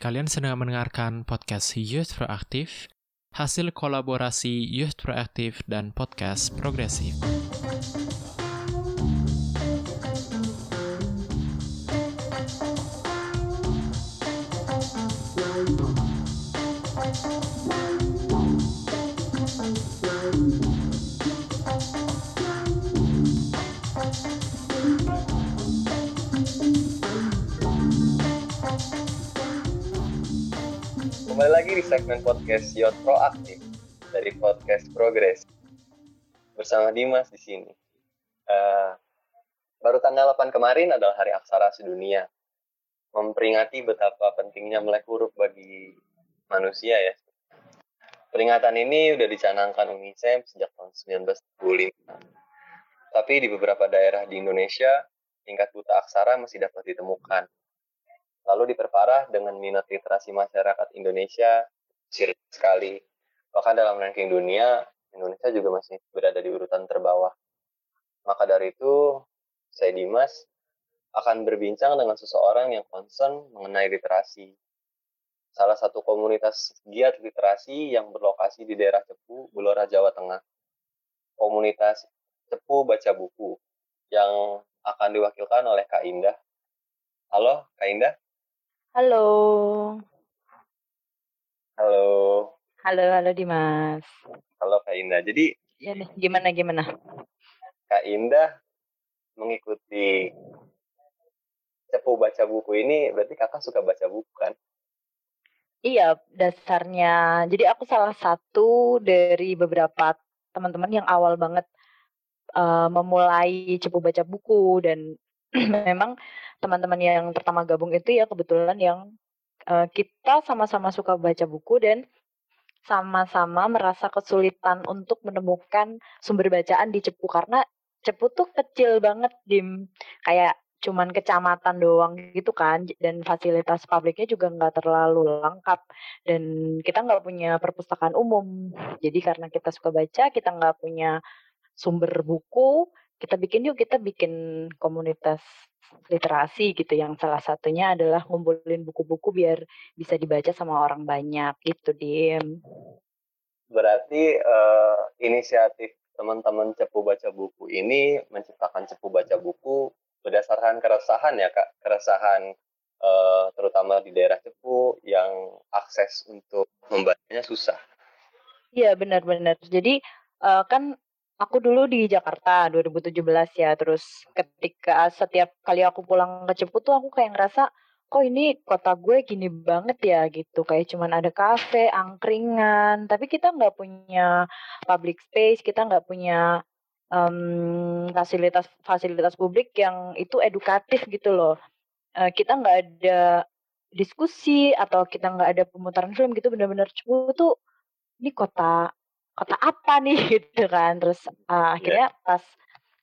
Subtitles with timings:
[0.00, 2.88] Kalian sedang mendengarkan podcast Youth Proaktif,
[3.36, 7.20] hasil kolaborasi Youth Proaktif dan podcast Progresif.
[31.60, 33.60] Lagi di segmen podcast Youth Proaktif
[34.16, 35.44] dari podcast Progres
[36.56, 37.68] bersama Dimas di sini.
[38.48, 38.96] Uh,
[39.84, 42.24] baru tanggal 8 kemarin adalah Hari Aksara Sedunia,
[43.12, 45.92] memperingati betapa pentingnya melek huruf bagi
[46.48, 47.12] manusia ya.
[48.32, 50.96] Peringatan ini sudah dicanangkan UNICEF sejak tahun
[51.60, 51.92] 1975.
[53.12, 55.04] Tapi di beberapa daerah di Indonesia,
[55.44, 57.44] tingkat buta aksara masih dapat ditemukan
[58.50, 61.62] lalu diperparah dengan minat literasi masyarakat Indonesia
[62.10, 62.98] kecil sekali.
[63.54, 64.82] Bahkan dalam ranking dunia,
[65.14, 67.30] Indonesia juga masih berada di urutan terbawah.
[68.26, 69.22] Maka dari itu,
[69.70, 70.46] saya Dimas
[71.14, 74.54] akan berbincang dengan seseorang yang concern mengenai literasi.
[75.50, 80.38] Salah satu komunitas giat literasi yang berlokasi di daerah Cepu, Bulora, Jawa Tengah.
[81.34, 82.06] Komunitas
[82.46, 83.58] Cepu Baca Buku
[84.14, 86.36] yang akan diwakilkan oleh Kak Indah.
[87.34, 88.14] Halo, Kak Indah.
[88.90, 89.22] Halo.
[91.78, 92.06] Halo.
[92.82, 94.02] Halo, halo Dimas.
[94.58, 95.22] Halo Kak Indah.
[95.22, 96.82] Jadi ya nih, gimana gimana?
[97.86, 98.58] Kak Indah
[99.38, 100.34] mengikuti
[101.86, 104.58] cepu baca buku ini berarti kakak suka baca buku kan?
[105.86, 107.46] Iya, dasarnya.
[107.46, 110.18] Jadi aku salah satu dari beberapa
[110.50, 111.70] teman-teman yang awal banget
[112.58, 115.14] uh, memulai cepu baca buku dan
[115.88, 116.14] memang
[116.60, 118.98] teman-teman yang pertama gabung itu ya kebetulan yang
[119.66, 121.98] uh, kita sama-sama suka baca buku dan
[122.84, 127.28] sama-sama merasa kesulitan untuk menemukan sumber bacaan di Cepu.
[127.28, 127.60] Karena
[128.00, 129.90] Cepu tuh kecil banget dim.
[130.24, 135.80] Kayak cuman kecamatan doang gitu kan dan fasilitas publiknya juga nggak terlalu lengkap.
[136.24, 136.42] Dan
[136.80, 138.72] kita nggak punya perpustakaan umum.
[139.04, 141.20] Jadi karena kita suka baca kita nggak punya
[141.76, 142.88] sumber buku
[143.20, 144.32] kita bikin yuk kita bikin
[144.80, 145.44] komunitas
[146.08, 149.60] literasi gitu yang salah satunya adalah ngumpulin buku-buku biar
[149.92, 152.64] bisa dibaca sama orang banyak gitu Dim.
[153.68, 161.48] Berarti uh, inisiatif teman-teman cepu baca buku ini menciptakan cepu baca buku berdasarkan keresahan ya
[161.48, 162.52] kak keresahan
[163.00, 165.30] uh, terutama di daerah cepu yang
[165.72, 167.78] akses untuk membacanya susah.
[168.70, 169.58] Iya benar-benar.
[169.64, 169.98] Jadi
[170.44, 170.94] uh, kan
[171.40, 173.16] aku dulu di Jakarta 2017
[173.56, 174.04] ya terus
[174.36, 177.72] ketika setiap kali aku pulang ke Cepu tuh aku kayak ngerasa
[178.10, 180.66] kok ini kota gue gini banget ya gitu.
[180.66, 184.44] Kayak cuman ada kafe angkringan tapi kita nggak punya
[184.84, 186.60] public space kita nggak punya
[187.08, 191.56] um, fasilitas fasilitas publik yang itu edukatif gitu loh.
[192.18, 193.46] Uh, kita nggak ada
[193.94, 196.50] diskusi atau kita nggak ada pemutaran film gitu.
[196.52, 197.56] Benar-benar Cepu tuh
[198.20, 198.90] ini kota
[199.40, 201.00] kota apa nih gitu kan.
[201.00, 202.24] Terus uh, akhirnya yeah.
[202.28, 202.44] pas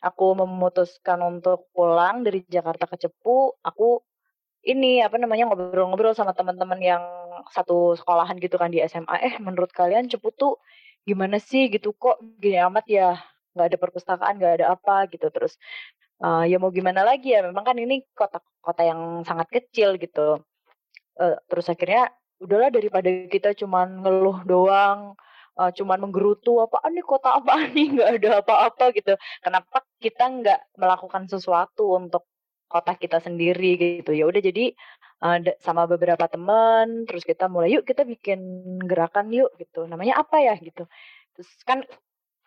[0.05, 4.05] aku memutuskan untuk pulang dari Jakarta ke Cepu aku
[4.61, 7.03] ini apa namanya ngobrol-ngobrol sama teman-teman yang
[7.49, 10.61] satu sekolahan gitu kan di SMA eh menurut kalian Cepu tuh
[11.01, 11.97] gimana sih gitu?
[11.97, 13.17] Kok gini amat ya?
[13.57, 15.33] Nggak ada perpustakaan nggak ada apa gitu.
[15.33, 15.57] Terus
[16.21, 17.41] uh, ya mau gimana lagi ya?
[17.41, 20.45] Memang kan ini kota-kota yang sangat kecil gitu.
[21.17, 25.17] Uh, terus akhirnya udahlah daripada kita cuman ngeluh doang
[25.57, 29.13] uh, cuman menggerutu apaan nih kota apa nih nggak ada apa-apa gitu.
[29.41, 32.29] Kenapa kita nggak melakukan sesuatu untuk
[32.69, 34.13] kota kita sendiri gitu?
[34.13, 34.71] Ya udah jadi
[35.25, 38.39] uh, sama beberapa teman terus kita mulai yuk kita bikin
[38.85, 39.89] gerakan yuk gitu.
[39.89, 40.85] Namanya apa ya gitu.
[41.35, 41.81] Terus kan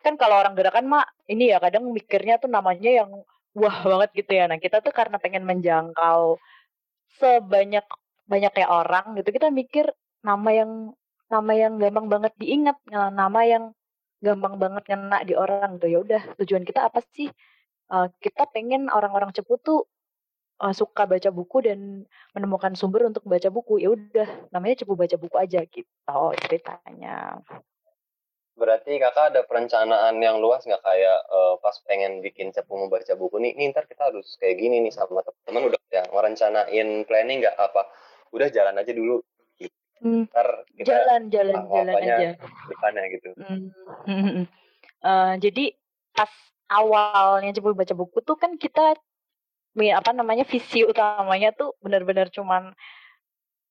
[0.00, 3.10] kan kalau orang gerakan mak ini ya kadang mikirnya tuh namanya yang
[3.58, 4.46] wah banget gitu ya.
[4.48, 6.38] Nah kita tuh karena pengen menjangkau
[7.20, 7.84] sebanyak
[8.30, 9.90] banyaknya orang gitu kita mikir
[10.22, 10.94] nama yang
[11.30, 13.64] nama yang gampang banget diingat, nama yang
[14.20, 15.88] gampang banget ngena di orang tuh.
[15.88, 17.30] Ya udah, tujuan kita apa sih?
[17.90, 19.86] Uh, kita pengen orang-orang Cepu tuh
[20.62, 22.06] uh, suka baca buku dan
[22.36, 23.82] menemukan sumber untuk baca buku.
[23.82, 27.40] Ya udah, namanya Cepu baca buku aja gitu oh, ceritanya.
[28.60, 33.40] Berarti kakak ada perencanaan yang luas nggak kayak uh, pas pengen bikin cepu membaca buku
[33.40, 37.56] nih, nih ntar kita harus kayak gini nih sama teman-teman udah yang merencanain planning nggak
[37.56, 37.88] apa?
[38.36, 39.24] Udah jalan aja dulu
[40.00, 40.48] Hmm, Ntar
[40.80, 42.28] jalan jalan jalan aja.
[42.68, 43.28] Depannya gitu.
[43.36, 44.48] Hmm.
[45.00, 45.76] Uh, jadi
[46.16, 46.32] pas
[46.72, 48.96] awalnya coba baca buku tuh kan kita
[49.80, 52.74] apa namanya visi utamanya tuh benar-benar cuman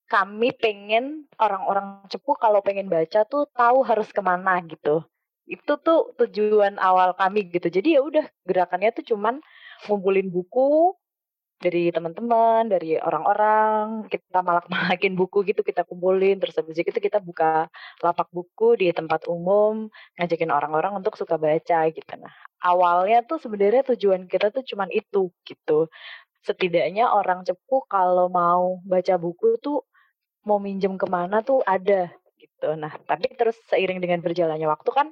[0.09, 5.05] kami pengen orang-orang cepu kalau pengen baca tuh tahu harus ke mana gitu.
[5.45, 7.69] Itu tuh tujuan awal kami gitu.
[7.69, 9.37] Jadi ya udah gerakannya tuh cuman
[9.85, 10.97] ngumpulin buku
[11.59, 17.67] dari teman-teman, dari orang-orang, kita malak-malakin buku gitu, kita kumpulin, terus habis itu kita buka
[17.99, 22.13] lapak buku di tempat umum, ngajakin orang-orang untuk suka baca gitu.
[22.15, 22.31] Nah,
[22.63, 25.91] awalnya tuh sebenarnya tujuan kita tuh cuman itu gitu.
[26.47, 29.83] Setidaknya orang cepu kalau mau baca buku tuh
[30.47, 32.07] mau minjem ke mana tuh ada
[32.39, 32.71] gitu.
[32.79, 35.07] Nah, tapi terus seiring dengan berjalannya waktu kan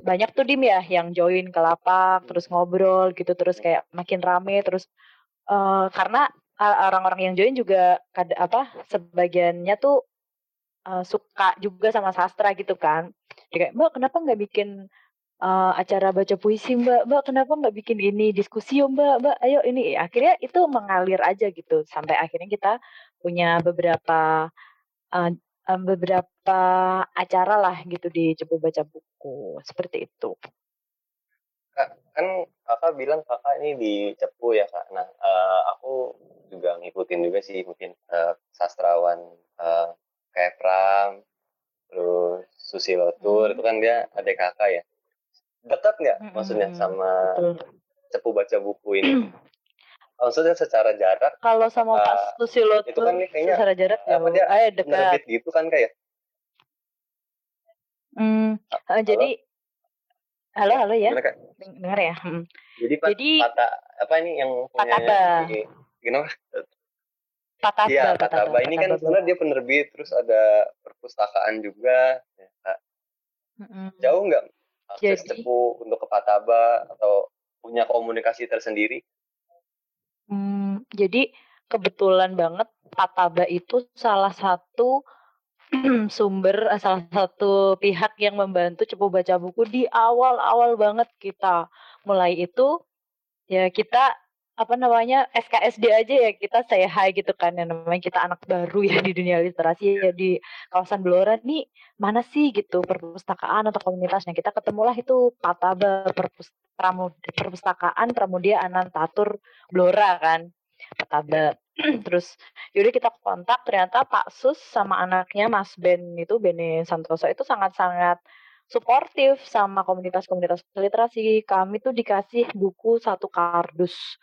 [0.00, 4.64] banyak tuh dim ya yang join ke lapak, terus ngobrol gitu, terus kayak makin rame,
[4.64, 4.88] terus
[5.48, 6.28] uh, karena
[6.62, 10.06] orang-orang yang join juga kada apa sebagiannya tuh
[10.86, 13.10] uh, suka juga sama sastra gitu kan.
[13.50, 14.68] Dia kayak, "Mbak, kenapa nggak bikin
[15.42, 17.02] uh, acara baca puisi, Mbak?
[17.08, 19.14] Mbak, kenapa nggak bikin ini diskusi, Mbak?
[19.22, 22.72] Mbak, ayo ini." Akhirnya itu mengalir aja gitu sampai akhirnya kita
[23.22, 24.50] punya beberapa
[25.14, 25.30] uh,
[25.86, 26.60] beberapa
[27.14, 30.34] acara lah gitu di Cepu Baca Buku seperti itu.
[31.72, 32.26] Kak, kan
[32.68, 34.92] kakak bilang kakak ini di Cepu ya kak.
[34.92, 36.12] Nah, uh, aku
[36.52, 39.18] juga ngikutin juga sih mungkin uh, sastrawan
[39.56, 39.96] uh,
[40.36, 41.24] kayak Pram,
[41.88, 43.54] terus Susilo Tur, hmm.
[43.56, 44.82] itu kan dia adik kakak ya.
[45.64, 46.32] Dekat nggak hmm.
[46.36, 47.54] maksudnya sama Betul.
[48.12, 49.14] Cepu baca buku ini?
[50.22, 51.34] maksudnya secara jarak.
[51.42, 55.20] Kalau sama uh, Pak Susilo itu kan kayaknya secara jarak apa dia eh, dekat.
[55.26, 55.90] gitu kan kayak.
[58.12, 59.40] Hmm, uh, jadi
[60.52, 61.16] Halo, halo ya.
[61.16, 61.36] Gimana, Kak?
[61.56, 62.14] Dengar ya.
[62.20, 62.44] Hmm.
[62.76, 63.68] Jadi, Jadi Pata,
[64.04, 64.96] apa ini yang punya.
[66.04, 66.28] Gimana?
[67.62, 67.88] Pataba.
[67.88, 68.52] Iya, Pataba.
[68.52, 68.58] Pataba.
[68.60, 72.20] Ini kan sebenarnya dia penerbit, terus ada perpustakaan juga.
[72.36, 72.48] Ya,
[73.64, 73.86] mm-hmm.
[74.02, 74.42] Jauh nggak
[74.98, 77.32] akses Jadi, cepu untuk ke Pataba atau
[77.64, 79.00] punya komunikasi tersendiri?
[80.28, 81.32] Hmm, jadi
[81.72, 85.00] kebetulan banget Pataba itu salah satu
[86.16, 91.72] sumber eh, salah satu pihak yang membantu Cepu baca buku di awal-awal banget kita.
[92.04, 92.84] Mulai itu
[93.48, 94.16] ya kita
[94.52, 98.84] apa namanya SKSD aja ya kita saya hai gitu kan yang namanya kita anak baru
[98.84, 100.36] ya di dunia literasi ya di
[100.68, 101.64] kawasan Blora nih
[101.96, 106.52] mana sih gitu perpustakaan atau komunitasnya kita ketemulah itu Pataba perpust
[107.32, 109.40] perpustakaan Pramudia Anantatur
[109.72, 110.52] Blora kan
[111.00, 111.56] Pataba
[112.06, 112.36] terus
[112.76, 118.20] yaudah kita kontak ternyata Pak Sus sama anaknya Mas Ben itu Bene Santoso itu sangat-sangat
[118.72, 121.44] suportif sama komunitas-komunitas literasi.
[121.44, 124.16] Kami tuh dikasih buku satu kardus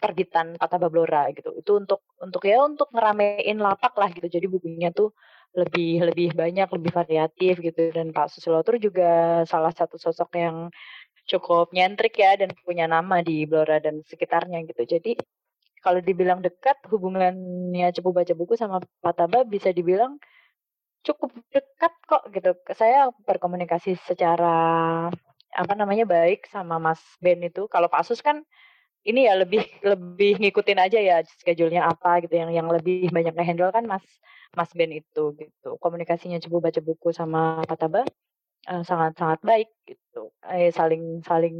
[0.00, 1.52] pergitan kata Bablora gitu.
[1.60, 4.28] Itu untuk untuk ya untuk ngeramein lapak lah gitu.
[4.32, 5.12] Jadi bukunya tuh
[5.52, 7.92] lebih lebih banyak lebih variatif gitu.
[7.92, 10.56] Dan Pak Susilotur juga salah satu sosok yang
[11.28, 14.82] cukup nyentrik ya dan punya nama di Blora dan sekitarnya gitu.
[14.88, 15.12] Jadi
[15.80, 20.20] kalau dibilang dekat hubungannya Cepu baca buku sama Pataba bisa dibilang
[21.04, 22.52] cukup dekat kok gitu.
[22.76, 24.56] Saya berkomunikasi secara
[25.50, 27.66] apa namanya baik sama Mas Ben itu.
[27.72, 28.44] Kalau Pak kan
[29.08, 33.72] ini ya lebih lebih ngikutin aja ya schedule-nya apa gitu yang yang lebih banyak ngehandle
[33.72, 34.04] kan Mas
[34.52, 35.80] Mas Ben itu gitu.
[35.80, 38.04] Komunikasinya Cepu baca buku sama Pataba
[38.68, 40.34] uh, sangat sangat baik gitu.
[40.44, 41.56] Eh, saling saling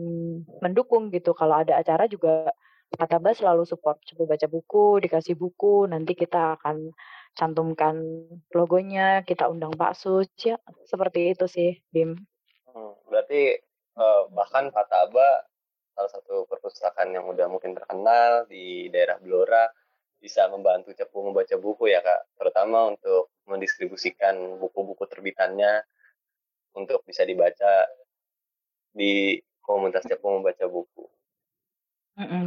[0.61, 1.32] mendukung gitu.
[1.32, 2.52] Kalau ada acara juga
[2.98, 6.90] Bas selalu support coba baca buku, dikasih buku, nanti kita akan
[7.38, 12.18] cantumkan logonya, kita undang Pak Sus, ya seperti itu sih, Bim.
[12.66, 13.62] Hmm, berarti
[13.94, 15.47] uh, bahkan Pataba
[15.94, 19.70] salah satu perpustakaan yang udah mungkin terkenal di daerah Blora
[20.20, 25.80] bisa membantu Cepu membaca buku ya kak, terutama untuk mendistribusikan buku-buku terbitannya
[26.76, 27.88] untuk bisa dibaca
[28.92, 31.09] di komunitas Cepu membaca buku.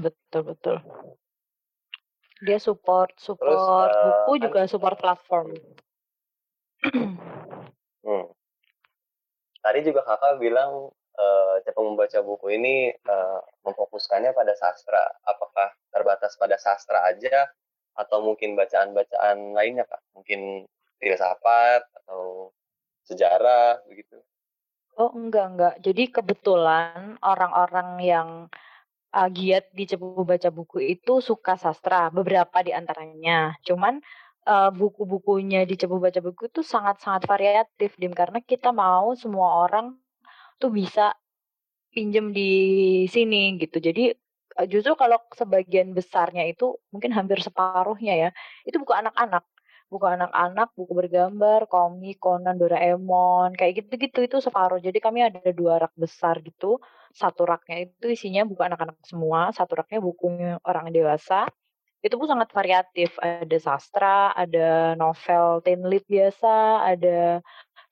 [0.05, 0.77] Betul betul.
[2.43, 5.55] Dia support Terus, support uh, buku juga support platform.
[8.03, 8.25] hmm.
[9.63, 15.07] Tadi juga Kakak bilang, uh, cara membaca buku ini, uh, memfokuskannya pada sastra.
[15.23, 17.47] Apakah terbatas pada sastra aja
[17.95, 20.03] atau mungkin bacaan-bacaan lainnya, Kak?
[20.11, 20.67] Mungkin
[20.99, 22.51] filsafat atau
[23.07, 24.19] sejarah begitu?
[24.99, 25.75] Oh, enggak enggak.
[25.79, 28.29] Jadi kebetulan orang-orang yang
[29.13, 33.55] uh, giat di Cepu Baca Buku itu suka sastra, beberapa di antaranya.
[33.62, 34.01] Cuman
[34.50, 39.96] uh, buku-bukunya di Cepu Baca Buku itu sangat-sangat variatif, Dim, karena kita mau semua orang
[40.58, 41.13] tuh bisa
[41.93, 42.51] pinjem di
[43.05, 43.77] sini gitu.
[43.77, 44.12] Jadi
[44.58, 48.29] uh, justru kalau sebagian besarnya itu mungkin hampir separuhnya ya,
[48.65, 49.46] itu buku anak-anak
[49.93, 54.82] buku anak-anak, buku bergambar, komik, Conan, Doraemon, kayak gitu-gitu itu separuh.
[54.82, 56.82] Jadi kami ada dua rak besar gitu.
[57.13, 61.48] Satu raknya itu isinya buku anak-anak semua, satu raknya buku orang dewasa.
[62.03, 63.15] itu pun sangat variatif.
[63.24, 67.39] Ada sastra, ada novel teen lit biasa, ada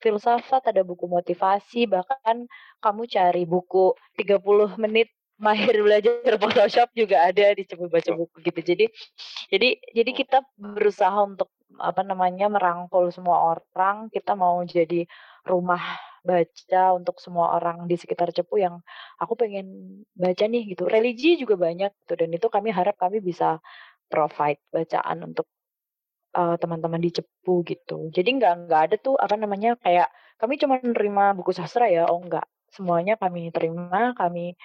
[0.04, 2.44] filsafat, ada buku motivasi, bahkan
[2.84, 5.08] kamu cari buku 30 menit
[5.42, 8.60] mahir belajar Photoshop juga ada di cepu baca buku gitu.
[8.62, 8.84] Jadi
[9.50, 11.50] jadi jadi kita berusaha untuk
[11.80, 14.06] apa namanya merangkul semua orang.
[14.12, 15.08] Kita mau jadi
[15.42, 15.80] rumah
[16.22, 18.78] baca untuk semua orang di sekitar Cepu yang
[19.18, 19.66] aku pengen
[20.14, 20.86] baca nih gitu.
[20.86, 23.58] Religi juga banyak gitu dan itu kami harap kami bisa
[24.06, 25.46] provide bacaan untuk
[26.36, 28.08] uh, teman-teman di Cepu gitu.
[28.12, 30.08] Jadi nggak nggak ada tuh apa namanya kayak
[30.40, 32.44] kami cuma menerima buku sastra ya, oh nggak.
[32.72, 34.56] Semuanya kami terima, kami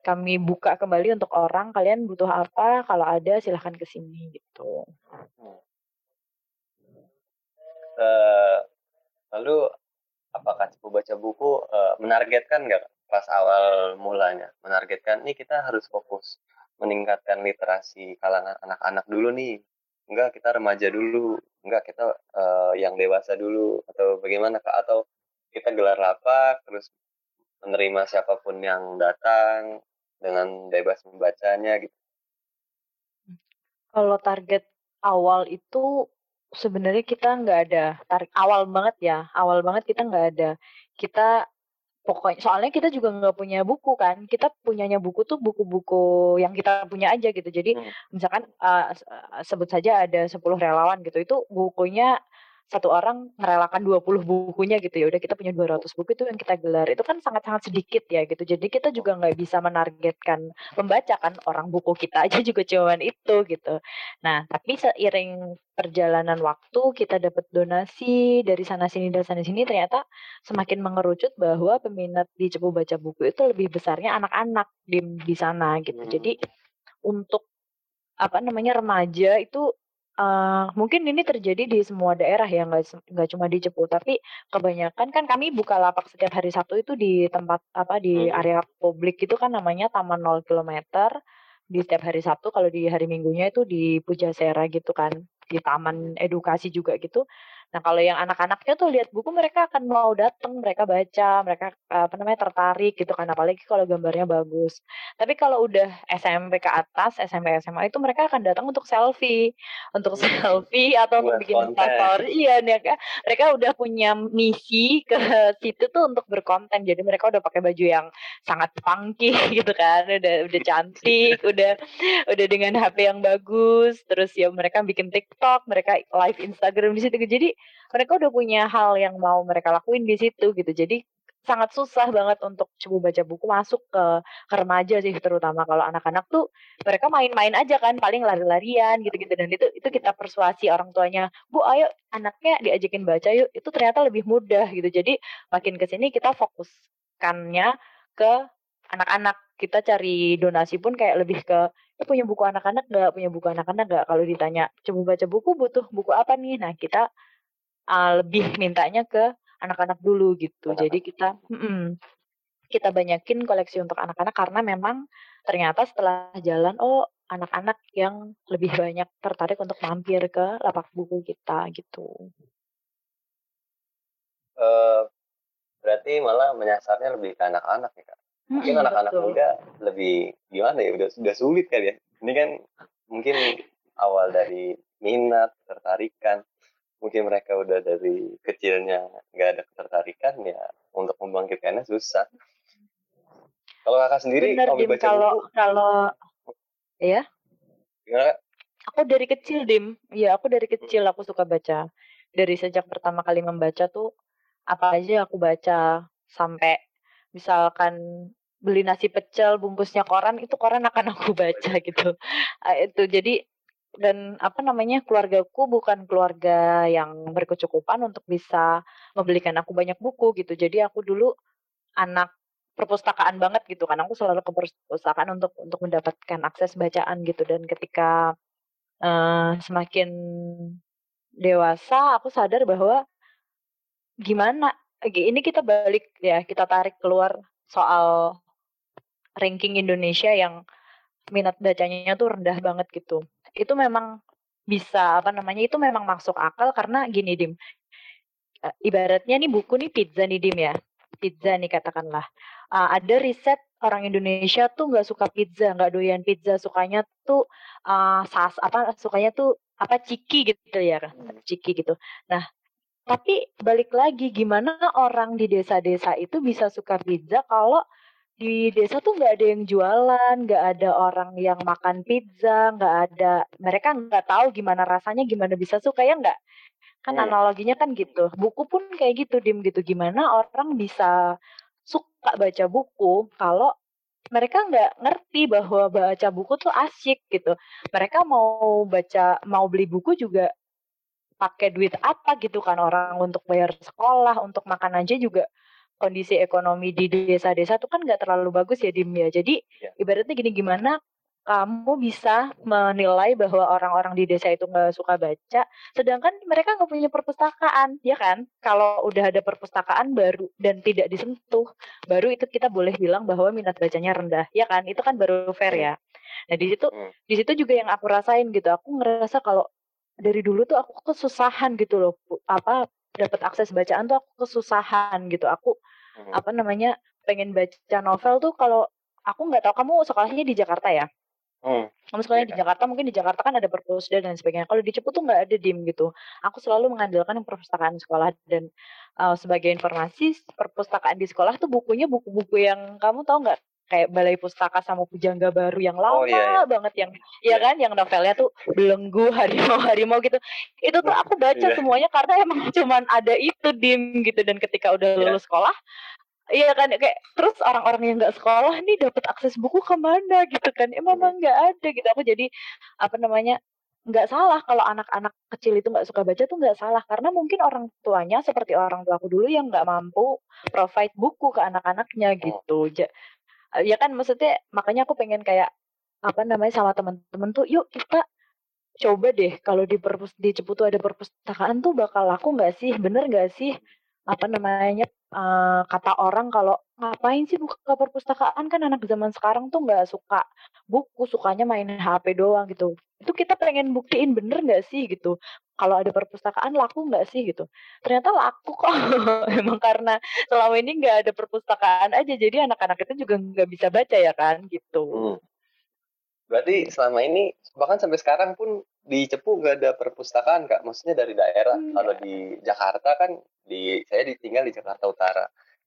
[0.00, 1.74] kami buka kembali untuk orang.
[1.76, 2.86] Kalian butuh apa?
[2.88, 4.86] Kalau ada silahkan ke sini gitu.
[8.00, 8.64] Uh,
[9.36, 9.68] lalu
[10.34, 14.50] apakah Cepu baca buku uh, menargetkan nggak pas awal mulanya?
[14.62, 16.38] Menargetkan nih kita harus fokus
[16.80, 19.60] meningkatkan literasi kalangan anak-anak dulu nih.
[20.10, 21.38] Enggak kita remaja dulu.
[21.62, 23.84] Enggak kita uh, yang dewasa dulu.
[23.86, 24.74] Atau bagaimana kak?
[24.86, 25.06] Atau
[25.50, 26.88] kita gelar lapak terus
[27.60, 29.84] menerima siapa pun yang datang
[30.20, 31.96] dengan bebas membacanya gitu.
[33.90, 34.64] Kalau target
[35.02, 36.06] awal itu
[36.50, 40.50] sebenarnya kita nggak ada tarik awal banget ya awal banget kita nggak ada
[40.98, 41.46] kita
[42.00, 46.88] pokoknya soalnya kita juga nggak punya buku kan kita punyanya buku tuh buku-buku yang kita
[46.90, 48.16] punya aja gitu jadi hmm.
[48.16, 48.90] misalkan uh,
[49.46, 52.18] sebut saja ada 10 relawan gitu itu bukunya
[52.70, 55.06] satu orang merelakan 20 bukunya gitu ya.
[55.10, 56.86] Udah kita punya 200 buku itu yang kita gelar.
[56.86, 58.42] Itu kan sangat-sangat sedikit ya gitu.
[58.46, 61.34] Jadi kita juga nggak bisa menargetkan pembaca kan.
[61.50, 63.74] Orang buku kita aja juga cuman itu gitu.
[64.22, 70.06] Nah tapi seiring perjalanan waktu kita dapat donasi dari sana sini dan sana sini ternyata
[70.46, 75.82] semakin mengerucut bahwa peminat di Cepu baca buku itu lebih besarnya anak-anak di di sana
[75.82, 76.06] gitu.
[76.06, 76.38] Jadi
[77.02, 77.50] untuk
[78.20, 79.72] apa namanya remaja itu
[80.20, 84.20] Uh, mungkin ini terjadi di semua daerah ya, nggak nggak cuma di Cepu, tapi
[84.52, 88.36] kebanyakan kan kami buka lapak setiap hari Sabtu itu di tempat apa, di hmm.
[88.36, 91.24] area publik itu kan namanya Taman 0 Kilometer,
[91.64, 95.14] di setiap hari Sabtu, kalau di hari Minggunya itu di Pujasera gitu kan,
[95.48, 97.24] di taman edukasi juga gitu.
[97.70, 102.14] Nah, kalau yang anak-anaknya tuh lihat buku mereka akan mau datang, mereka baca, mereka apa
[102.18, 104.82] namanya tertarik gitu kan apalagi kalau gambarnya bagus.
[105.14, 109.54] Tapi kalau udah SMP ke atas, SMP SMA itu mereka akan datang untuk selfie,
[109.94, 110.22] untuk hmm.
[110.26, 112.26] selfie atau untuk bikin story.
[112.42, 112.82] Iya, nih
[113.22, 115.18] mereka udah punya misi ke
[115.62, 116.82] situ tuh untuk berkonten.
[116.82, 118.06] Jadi mereka udah pakai baju yang
[118.42, 119.30] sangat funky
[119.62, 121.78] gitu kan, udah udah cantik, udah
[122.26, 127.14] udah dengan HP yang bagus, terus ya mereka bikin TikTok, mereka live Instagram di situ.
[127.20, 127.59] Jadi
[127.92, 130.72] mereka udah punya hal yang mau mereka lakuin di situ gitu.
[130.72, 131.02] Jadi
[131.40, 134.04] sangat susah banget untuk coba baca buku masuk ke,
[134.50, 136.52] ke remaja sih terutama kalau anak-anak tuh
[136.84, 139.32] mereka main-main aja kan paling lari-larian gitu-gitu.
[139.40, 143.48] Dan itu itu kita persuasi orang tuanya bu ayo anaknya diajakin baca yuk.
[143.56, 144.88] Itu ternyata lebih mudah gitu.
[144.92, 145.16] Jadi
[145.48, 147.76] makin ke sini kita fokuskannya
[148.16, 148.32] ke
[148.92, 149.36] anak-anak.
[149.60, 151.58] Kita cari donasi pun kayak lebih ke
[152.00, 153.10] eh, punya buku anak-anak nggak?
[153.16, 154.04] Punya buku anak-anak nggak?
[154.08, 155.50] Kalau ditanya coba baca buku?
[155.56, 156.56] Butuh buku apa nih?
[156.60, 157.12] Nah kita
[157.88, 160.72] uh, lebih mintanya ke anak-anak dulu gitu.
[160.72, 162.00] Jadi kita mm,
[162.70, 165.10] kita banyakin koleksi untuk anak-anak karena memang
[165.44, 171.70] ternyata setelah jalan oh anak-anak yang lebih banyak tertarik untuk mampir ke lapak buku kita
[171.70, 172.30] gitu.
[174.58, 175.06] Uh,
[175.80, 178.18] berarti malah menyasarnya lebih ke anak-anak ya kak.
[178.50, 181.96] Mungkin hmm, anak-anak muda lebih gimana ya udah sudah sulit kali ya.
[182.20, 182.48] Ini kan
[183.06, 183.36] mungkin
[183.94, 186.42] awal dari minat, tertarikan
[187.00, 190.60] mungkin mereka udah dari kecilnya nggak ada ketertarikan ya
[190.92, 192.28] untuk membangkitkannya susah.
[193.80, 195.94] Kalau kakak sendiri Bener, Dim, baca kalau buku, kalau
[197.00, 197.24] ya
[198.04, 198.36] gimana?
[198.92, 201.88] Aku dari kecil dim, ya aku dari kecil aku suka baca.
[202.32, 204.16] Dari sejak pertama kali membaca tuh
[204.64, 206.80] apa aja aku baca sampai
[207.32, 207.96] misalkan
[208.60, 212.16] beli nasi pecel bungkusnya koran itu koran akan aku baca gitu.
[212.60, 213.44] Uh, itu jadi
[213.98, 218.86] dan apa namanya keluargaku bukan keluarga yang berkecukupan untuk bisa
[219.18, 220.54] membelikan aku banyak buku gitu.
[220.54, 221.34] Jadi aku dulu
[221.98, 222.30] anak
[222.78, 223.98] perpustakaan banget gitu kan.
[224.06, 227.42] Aku selalu ke perpustakaan untuk untuk mendapatkan akses bacaan gitu.
[227.42, 228.38] Dan ketika
[229.02, 230.10] uh, semakin
[231.34, 233.02] dewasa aku sadar bahwa
[234.20, 234.70] gimana
[235.02, 238.36] ini kita balik ya kita tarik keluar soal
[239.38, 240.66] ranking Indonesia yang
[241.30, 244.22] minat bacanya tuh rendah banget gitu itu memang
[244.64, 247.52] bisa apa namanya itu memang masuk akal karena gini dim
[248.64, 250.74] uh, ibaratnya nih buku nih pizza nih dim ya.
[251.20, 252.24] Pizza nih katakanlah.
[252.70, 257.44] Uh, ada riset orang Indonesia tuh nggak suka pizza, nggak doyan pizza, sukanya tuh
[257.84, 261.12] uh, sas apa sukanya tuh apa ciki gitu ya kan,
[261.44, 261.96] ciki gitu.
[262.28, 262.44] Nah,
[263.04, 267.82] tapi balik lagi gimana orang di desa-desa itu bisa suka pizza kalau
[268.40, 273.44] di desa tuh nggak ada yang jualan, nggak ada orang yang makan pizza, nggak ada
[273.60, 276.38] mereka nggak tahu gimana rasanya, gimana bisa suka ya nggak?
[277.04, 277.28] Kan iya.
[277.28, 278.32] analoginya kan gitu.
[278.40, 279.84] Buku pun kayak gitu, dim gitu.
[279.84, 281.36] Gimana orang bisa
[281.84, 283.76] suka baca buku kalau
[284.32, 287.52] mereka nggak ngerti bahwa baca buku tuh asyik gitu.
[287.92, 290.48] Mereka mau baca, mau beli buku juga
[291.40, 295.44] pakai duit apa gitu kan orang untuk bayar sekolah, untuk makan aja juga
[296.00, 299.28] kondisi ekonomi di desa-desa tuh kan nggak terlalu bagus ya Dim ya.
[299.28, 299.92] Jadi ya.
[300.00, 300.96] ibaratnya gini gimana
[301.40, 305.64] kamu bisa menilai bahwa orang-orang di desa itu nggak suka baca,
[305.96, 308.44] sedangkan mereka nggak punya perpustakaan, ya kan?
[308.60, 311.66] Kalau udah ada perpustakaan baru dan tidak disentuh,
[312.04, 314.84] baru itu kita boleh bilang bahwa minat bacanya rendah, ya kan?
[314.84, 315.92] Itu kan baru fair ya.
[316.52, 317.10] Nah di situ, hmm.
[317.26, 318.68] di situ juga yang aku rasain gitu.
[318.70, 319.66] Aku ngerasa kalau
[320.20, 322.12] dari dulu tuh aku kesusahan gitu loh,
[322.46, 325.48] apa dapat akses bacaan tuh aku kesusahan gitu.
[325.48, 325.80] Aku
[326.26, 326.32] hmm.
[326.36, 328.88] apa namanya pengen baca novel tuh kalau
[329.24, 331.06] aku nggak tahu kamu sekolahnya di Jakarta ya?
[331.60, 331.92] Hmm.
[332.08, 332.60] Kamu sekolahnya di iya.
[332.64, 334.64] Jakarta, mungkin di Jakarta kan ada perpusda dan sebagainya.
[334.64, 336.08] Kalau di Cepu tuh nggak ada dim gitu.
[336.40, 338.72] Aku selalu mengandalkan yang perpustakaan sekolah dan
[339.20, 343.60] uh, sebagai informasi perpustakaan di sekolah tuh bukunya buku-buku yang kamu tahu nggak
[343.90, 346.62] kayak Balai Pustaka sama Pujangga Baru yang lama oh, iya, iya.
[346.64, 347.10] banget yang
[347.42, 350.38] ya kan yang novelnya tuh belenggu harimau harimau gitu
[350.78, 351.74] itu tuh aku baca iya.
[351.74, 355.20] semuanya karena emang cuman ada itu dim gitu dan ketika udah iya.
[355.26, 355.74] lulus sekolah
[356.50, 360.74] Iya kan kayak terus orang-orang yang nggak sekolah nih dapat akses buku ke mana gitu
[360.74, 360.90] kan?
[360.90, 362.06] Emang eh, nggak ada gitu.
[362.10, 362.50] Aku jadi
[362.98, 363.62] apa namanya
[364.02, 367.84] nggak salah kalau anak-anak kecil itu nggak suka baca tuh nggak salah karena mungkin orang
[368.00, 370.40] tuanya seperti orang tua aku dulu yang nggak mampu
[370.72, 372.38] provide buku ke anak-anaknya oh.
[372.40, 372.78] gitu.
[373.74, 375.70] Ja, ya kan maksudnya makanya aku pengen kayak
[376.26, 378.26] apa namanya sama teman-teman tuh yuk kita
[379.02, 382.92] coba deh kalau di perpus di Cepu tuh ada perpustakaan tuh bakal laku nggak sih?
[383.04, 383.72] Bener nggak sih?
[384.28, 388.66] Apa namanya uh, kata orang kalau ngapain sih buka perpustakaan?
[388.68, 390.44] Kan anak zaman sekarang tuh nggak suka
[390.86, 392.94] buku sukanya main HP doang gitu.
[393.20, 395.06] Itu kita pengen buktiin bener nggak sih?
[395.06, 395.38] gitu.
[395.78, 397.46] Kalau ada perpustakaan laku nggak sih?
[397.48, 397.66] gitu.
[398.04, 398.90] Ternyata laku kok.
[399.60, 404.16] Emang karena selama ini nggak ada perpustakaan aja jadi anak-anak itu juga nggak bisa baca
[404.18, 405.04] ya kan gitu.
[405.06, 405.38] Hmm.
[406.50, 411.32] berarti selama ini bahkan sampai sekarang pun di Cepu nggak ada perpustakaan kak maksudnya dari
[411.32, 411.94] daerah hmm.
[411.96, 413.30] kalau di Jakarta kan
[413.64, 415.44] di saya ditinggal di Jakarta Utara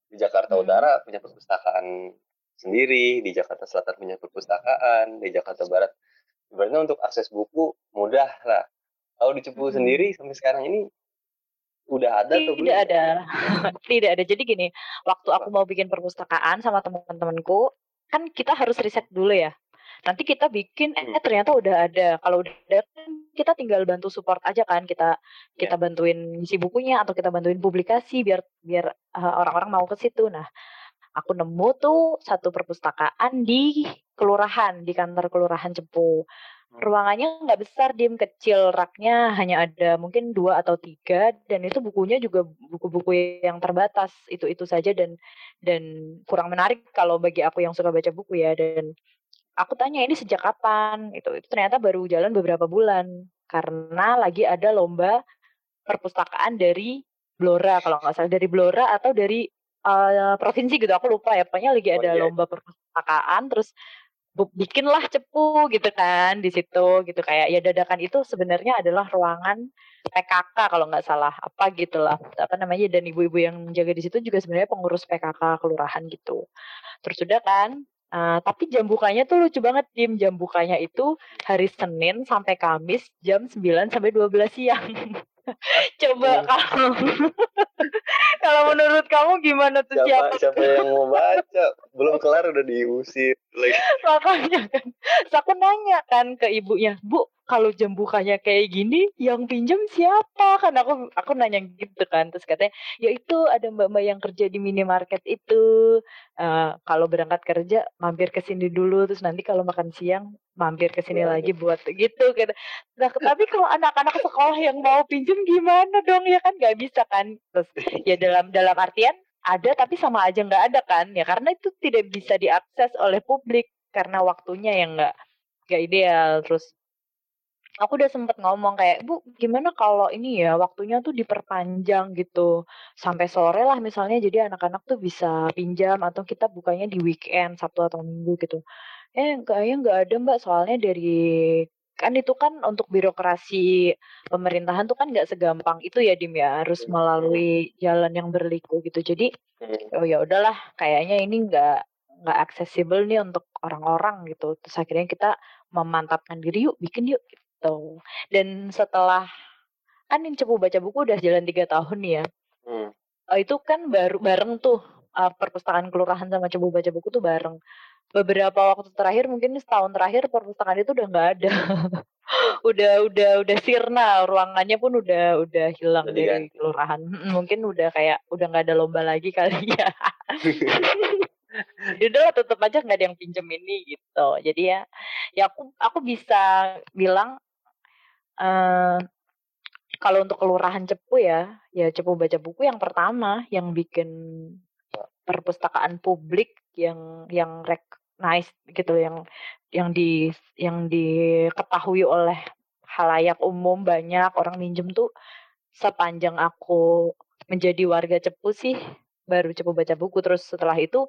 [0.10, 0.64] di Jakarta hmm.
[0.66, 2.10] Utara punya perpustakaan
[2.58, 5.94] sendiri di Jakarta Selatan punya perpustakaan di Jakarta Barat
[6.50, 8.66] sebenarnya untuk akses buku mudah lah
[9.22, 9.76] kalau di Cepu hmm.
[9.78, 10.80] sendiri sampai sekarang ini
[11.84, 12.64] udah ada atau belum?
[12.64, 13.04] Tidak ada.
[13.92, 14.24] Tidak ada.
[14.24, 14.68] Jadi gini,
[15.04, 17.76] waktu aku mau bikin perpustakaan sama teman-temanku,
[18.08, 19.52] kan kita harus riset dulu ya
[20.04, 21.24] nanti kita bikin eh hmm.
[21.24, 22.08] ternyata udah ada.
[22.20, 24.84] Kalau udah ada kan kita tinggal bantu support aja kan.
[24.84, 25.16] Kita
[25.56, 25.82] kita yeah.
[25.82, 28.86] bantuin isi bukunya atau kita bantuin publikasi biar biar
[29.16, 30.28] uh, orang-orang mau ke situ.
[30.28, 30.46] Nah
[31.16, 33.88] aku nemu tuh satu perpustakaan di
[34.20, 36.28] kelurahan di kantor kelurahan Cepu.
[36.74, 36.82] Hmm.
[36.82, 38.74] ruangannya nggak besar dim kecil.
[38.74, 44.50] Raknya hanya ada mungkin dua atau tiga dan itu bukunya juga buku-buku yang terbatas itu
[44.50, 44.92] itu saja.
[44.92, 45.16] Dan
[45.62, 45.82] dan
[46.28, 48.58] kurang menarik kalau bagi aku yang suka baca buku ya.
[48.58, 48.98] Dan
[49.54, 51.14] aku tanya ini sejak kapan?
[51.14, 53.06] Itu itu ternyata baru jalan beberapa bulan
[53.46, 55.22] karena lagi ada lomba
[55.86, 57.04] perpustakaan dari
[57.38, 58.32] Blora kalau nggak salah.
[58.32, 59.46] Dari Blora atau dari
[59.86, 61.46] uh, provinsi gitu aku lupa ya.
[61.46, 62.22] Pokoknya lagi oh, ada iya.
[62.22, 63.74] lomba perpustakaan terus
[64.34, 67.22] bikinlah cepu gitu kan di situ gitu.
[67.22, 69.70] Kayak ya dadakan itu sebenarnya adalah ruangan
[70.10, 71.34] PKK kalau nggak salah.
[71.38, 76.04] Apa gitulah apa namanya dan ibu-ibu yang jaga di situ juga sebenarnya pengurus PKK kelurahan
[76.10, 76.50] gitu.
[77.06, 81.66] Terus sudah kan Uh, tapi jam bukanya tuh lucu banget tim jam bukanya itu hari
[81.66, 84.86] Senin sampai Kamis jam 9 sampai 12 siang.
[86.02, 86.94] Coba kalau
[88.44, 90.56] kalau menurut kamu gimana tuh siapa, siapa?
[90.58, 91.66] Siapa yang mau baca?
[91.96, 93.36] Belum kelar udah diusir.
[93.54, 93.78] Like.
[94.06, 94.86] Makanya kan.
[95.30, 100.72] Aku nanya kan ke ibunya, "Bu, kalau jam bukanya kayak gini yang pinjam siapa kan
[100.80, 102.72] aku aku nanya gitu kan terus katanya
[103.04, 106.00] ya itu ada mbak-mbak yang kerja di minimarket itu
[106.40, 111.04] uh, kalau berangkat kerja mampir ke sini dulu terus nanti kalau makan siang mampir ke
[111.04, 112.56] sini lagi buat gitu kan
[112.96, 117.36] nah tapi kalau anak-anak sekolah yang mau pinjam gimana dong ya kan nggak bisa kan
[117.52, 117.68] terus
[118.08, 121.06] ya dalam dalam artian ada tapi sama aja nggak ada kan?
[121.18, 125.16] Ya karena itu tidak bisa diakses oleh publik karena waktunya yang nggak
[125.68, 126.32] nggak ideal.
[126.46, 126.66] Terus
[127.82, 132.64] aku udah sempet ngomong kayak bu gimana kalau ini ya waktunya tuh diperpanjang gitu?
[133.04, 137.80] Sampai sore lah misalnya jadi anak-anak tuh bisa pinjam atau kita bukanya di weekend sabtu
[137.88, 138.58] atau minggu gitu.
[139.18, 140.38] Eh kayaknya nggak ada mbak.
[140.46, 141.08] Soalnya dari
[142.04, 143.96] kan itu kan untuk birokrasi
[144.28, 149.00] pemerintahan tuh kan nggak segampang itu ya dim ya harus melalui jalan yang berliku gitu.
[149.00, 149.32] Jadi
[149.64, 149.80] Hmm.
[149.96, 151.88] oh ya udahlah kayaknya ini nggak
[152.28, 154.60] nggak aksesibel nih untuk orang-orang gitu.
[154.60, 155.30] Terus akhirnya kita
[155.72, 158.04] memantapkan diri yuk bikin yuk gitu.
[158.28, 159.24] Dan setelah
[160.12, 162.26] kan cepu baca buku udah jalan tiga tahun nih ya.
[162.68, 162.90] Hmm.
[163.32, 164.84] Oh, itu kan baru bareng tuh
[165.16, 167.56] uh, perpustakaan kelurahan sama cepu baca buku tuh bareng
[168.14, 171.52] beberapa waktu terakhir mungkin setahun terakhir perpustakaan itu udah nggak ada.
[172.64, 177.02] Udah udah udah sirna ruangannya pun udah udah hilang Udah dari kelurahan.
[177.36, 179.92] Mungkin udah kayak udah nggak ada lomba lagi kali ya.
[182.02, 184.28] Ya udah lah tetep aja nggak ada yang pinjem ini gitu.
[184.42, 184.82] Jadi ya
[185.38, 187.38] ya aku aku bisa bilang
[188.42, 188.98] eh
[190.02, 194.10] kalau untuk kelurahan Cepu ya ya Cepu baca buku yang pertama yang bikin
[195.30, 197.62] perpustakaan publik yang yang
[198.24, 199.28] recognize gitu yang
[199.76, 202.40] yang di yang diketahui oleh
[202.88, 205.12] halayak umum banyak orang minjem tuh
[205.76, 207.12] sepanjang aku
[207.52, 208.78] menjadi warga Cepu sih
[209.28, 210.24] baru Cepu baca buku.
[210.24, 211.04] Terus setelah itu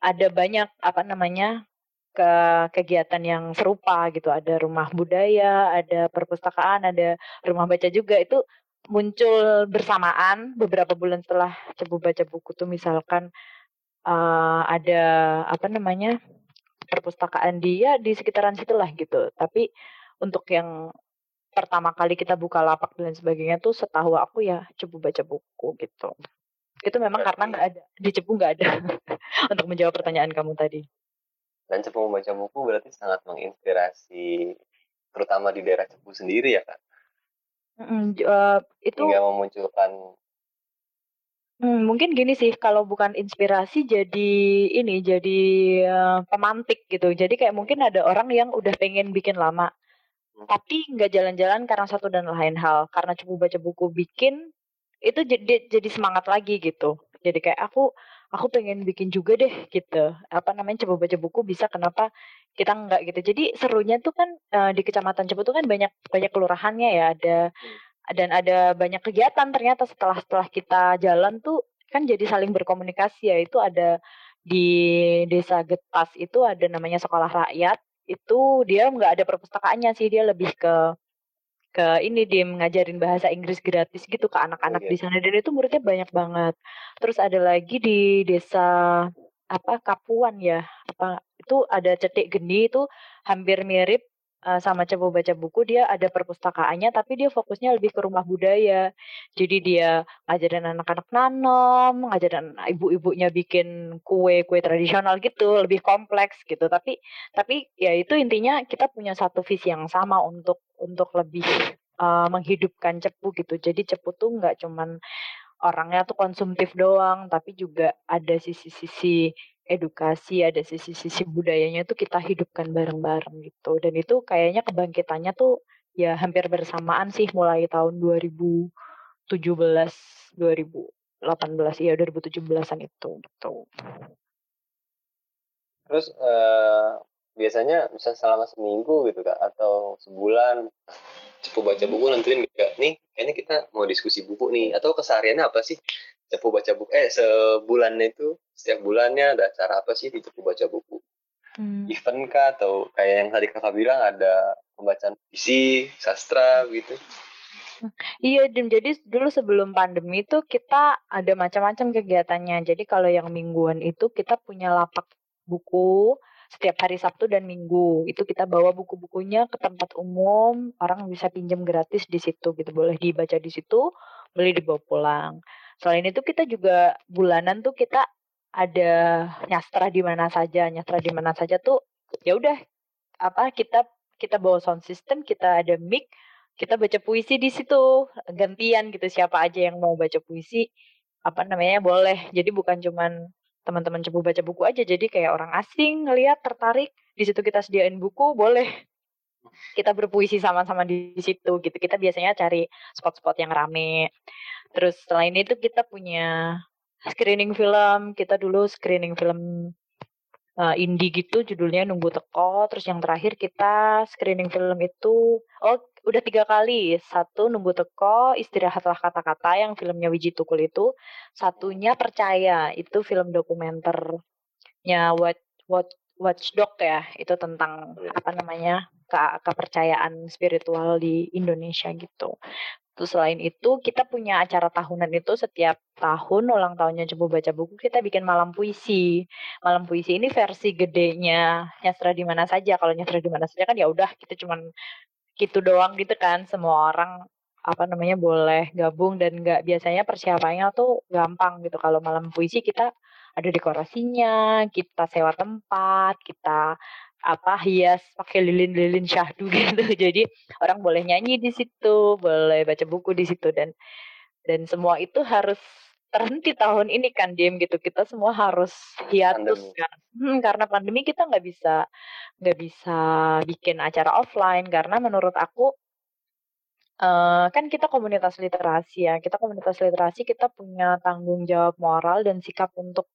[0.00, 1.66] ada banyak apa namanya
[2.14, 2.30] ke
[2.72, 4.30] kegiatan yang serupa gitu.
[4.32, 8.16] Ada rumah budaya ada perpustakaan ada rumah baca juga.
[8.16, 8.46] Itu
[8.88, 12.70] muncul bersamaan beberapa bulan setelah Cepu baca buku tuh.
[12.70, 13.34] Misalkan
[14.06, 15.02] eh, ada
[15.50, 16.22] apa namanya
[16.88, 19.30] perpustakaan dia di sekitaran situ lah gitu.
[19.34, 19.68] Tapi
[20.20, 20.90] untuk yang
[21.54, 26.10] pertama kali kita buka lapak dan sebagainya tuh setahu aku ya Cepu baca buku gitu.
[26.82, 28.68] Itu memang karena nggak ada di Cepu nggak ada.
[29.52, 30.82] Untuk menjawab pertanyaan kamu tadi.
[31.70, 34.58] Dan Cepu membaca buku berarti sangat menginspirasi
[35.14, 36.80] terutama di daerah Cepu sendiri ya kak.
[37.74, 39.90] Mm, eh, itu Hingga memunculkan
[41.62, 44.30] Hmm, mungkin gini sih, kalau bukan inspirasi jadi
[44.74, 45.38] ini, jadi
[45.86, 47.14] eh, pemantik gitu.
[47.14, 49.70] Jadi kayak mungkin ada orang yang udah pengen bikin lama,
[50.36, 50.46] Hmm.
[50.50, 52.88] tapi nggak jalan-jalan karena satu dan lain hal.
[52.94, 54.34] Karena cukup baca buku bikin,
[55.04, 56.98] itu jadi jadi semangat lagi gitu.
[57.26, 57.92] Jadi kayak aku
[58.34, 60.14] aku pengen bikin juga deh gitu.
[60.30, 62.10] Apa namanya coba baca buku bisa kenapa
[62.58, 63.20] kita nggak gitu.
[63.34, 67.36] Jadi serunya tuh kan eh, di Kecamatan Cepu tuh kan banyak banyak kelurahannya ya, ada
[68.12, 73.36] dan ada banyak kegiatan ternyata setelah setelah kita jalan tuh kan jadi saling berkomunikasi ya.
[73.40, 74.02] Itu ada
[74.44, 74.66] di
[75.32, 77.78] desa Getas itu ada namanya sekolah rakyat.
[78.04, 80.92] Itu dia nggak ada perpustakaannya sih dia lebih ke
[81.74, 85.18] ke ini dia ngajarin bahasa Inggris gratis gitu ke anak-anak Oh, di sana.
[85.18, 86.54] Dan itu muridnya banyak banget.
[87.02, 88.60] Terus ada lagi di desa
[89.50, 90.62] apa Kapuan ya.
[90.94, 92.86] Apa itu ada cetik geni itu
[93.26, 94.06] hampir mirip
[94.48, 98.92] eh, sama Cepu baca buku dia ada perpustakaannya tapi dia fokusnya lebih ke rumah budaya.
[99.38, 106.68] Jadi dia ngajarin anak-anak nanam ngajarin ibu-ibunya bikin kue kue tradisional gitu lebih kompleks gitu.
[106.68, 107.00] Tapi
[107.32, 111.46] tapi ya itu intinya kita punya satu visi yang sama untuk untuk lebih
[112.00, 113.54] eh, menghidupkan cepu gitu.
[113.58, 115.00] Jadi cepu tuh nggak cuman
[115.64, 119.32] orangnya tuh konsumtif doang tapi juga ada sisi-sisi
[119.64, 123.80] edukasi ada sisi-sisi budayanya tuh kita hidupkan bareng-bareng gitu.
[123.80, 125.64] Dan itu kayaknya kebangkitannya tuh
[125.96, 128.70] ya hampir bersamaan sih mulai tahun 2017
[130.36, 133.54] 2018 iya 2017an itu gitu.
[135.84, 136.90] Terus eh,
[137.34, 140.70] biasanya bisa selama seminggu gitu kak atau sebulan
[141.44, 144.72] Cepu baca buku nentuin gak nih kayaknya kita mau diskusi buku nih.
[144.72, 145.76] Atau kesehariannya apa sih?
[146.32, 146.90] Cepu baca buku.
[146.96, 150.98] Eh sebulannya itu setiap bulannya ada acara apa sih di Cepu baca buku?
[151.54, 151.86] Hmm.
[151.86, 152.56] event kah?
[152.56, 156.96] Atau kayak yang tadi kakak bilang ada pembacaan puisi sastra gitu?
[158.22, 158.72] Iya, Dim.
[158.72, 162.64] Jadi dulu sebelum pandemi itu kita ada macam-macam kegiatannya.
[162.64, 165.04] Jadi kalau yang mingguan itu kita punya lapak
[165.44, 166.16] buku
[166.54, 168.06] setiap hari Sabtu dan Minggu.
[168.06, 172.70] Itu kita bawa buku-bukunya ke tempat umum, orang bisa pinjam gratis di situ gitu.
[172.70, 173.90] Boleh dibaca di situ,
[174.30, 175.32] boleh dibawa pulang.
[175.82, 178.06] Selain itu kita juga bulanan tuh kita
[178.54, 178.92] ada
[179.50, 181.82] nyastra di mana saja, nyastra di mana saja tuh
[182.22, 182.54] ya udah
[183.18, 183.82] apa kita
[184.22, 186.06] kita bawa sound system, kita ada mic,
[186.54, 190.70] kita baca puisi di situ gantian gitu siapa aja yang mau baca puisi
[191.26, 193.26] apa namanya boleh jadi bukan cuman
[193.64, 194.82] teman-teman cepu baca buku aja.
[194.84, 198.68] Jadi kayak orang asing ngelihat tertarik di situ kita sediain buku boleh.
[199.76, 201.76] Kita berpuisi sama-sama di situ gitu.
[201.76, 202.64] Kita biasanya cari
[202.96, 204.12] spot-spot yang rame.
[204.72, 206.58] Terus selain itu kita punya
[207.04, 208.12] screening film.
[208.16, 209.70] Kita dulu screening film
[210.58, 212.66] uh, indie gitu judulnya nunggu teko.
[212.72, 218.96] Terus yang terakhir kita screening film itu oh udah tiga kali satu nunggu teko istirahatlah
[219.00, 220.92] kata-kata yang filmnya Wiji Tukul itu
[221.32, 228.10] satunya percaya itu film dokumenternya Watch Watch Watchdog ya itu tentang Iya.
[228.14, 228.74] apa namanya
[229.10, 232.38] ke kepercayaan spiritual di Indonesia gitu.
[232.94, 237.74] Terus selain itu kita punya acara tahunan itu setiap tahun ulang tahunnya Cepu Baca Buku
[237.74, 239.26] kita bikin malam puisi.
[239.66, 242.78] Malam puisi ini versi gedenya nyastra di mana saja.
[242.78, 244.70] Kalau nyastra di mana saja kan ya udah kita cuman
[245.40, 247.26] gitu doang gitu kan semua orang
[247.64, 251.80] apa namanya boleh gabung dan nggak biasanya persiapannya tuh gampang gitu.
[251.80, 252.92] Kalau malam puisi kita
[253.34, 256.76] ada dekorasinya, kita sewa tempat, kita
[257.24, 259.84] apa hias pakai lilin-lilin syahdu gitu.
[259.96, 260.28] Jadi
[260.60, 263.72] orang boleh nyanyi di situ, boleh baca buku di situ dan
[264.44, 265.58] dan semua itu harus
[266.14, 267.76] terhenti tahun ini kan diem gitu.
[267.82, 268.70] Kita semua harus
[269.10, 269.78] hiatus Pandemi.
[269.78, 269.94] kan.
[270.14, 271.90] Hmm, karena pandemi kita nggak bisa
[272.38, 272.98] nggak bisa
[273.50, 275.74] bikin acara offline karena menurut aku
[277.02, 279.14] eh kan kita komunitas literasi ya.
[279.18, 283.10] Kita komunitas literasi kita punya tanggung jawab moral dan sikap untuk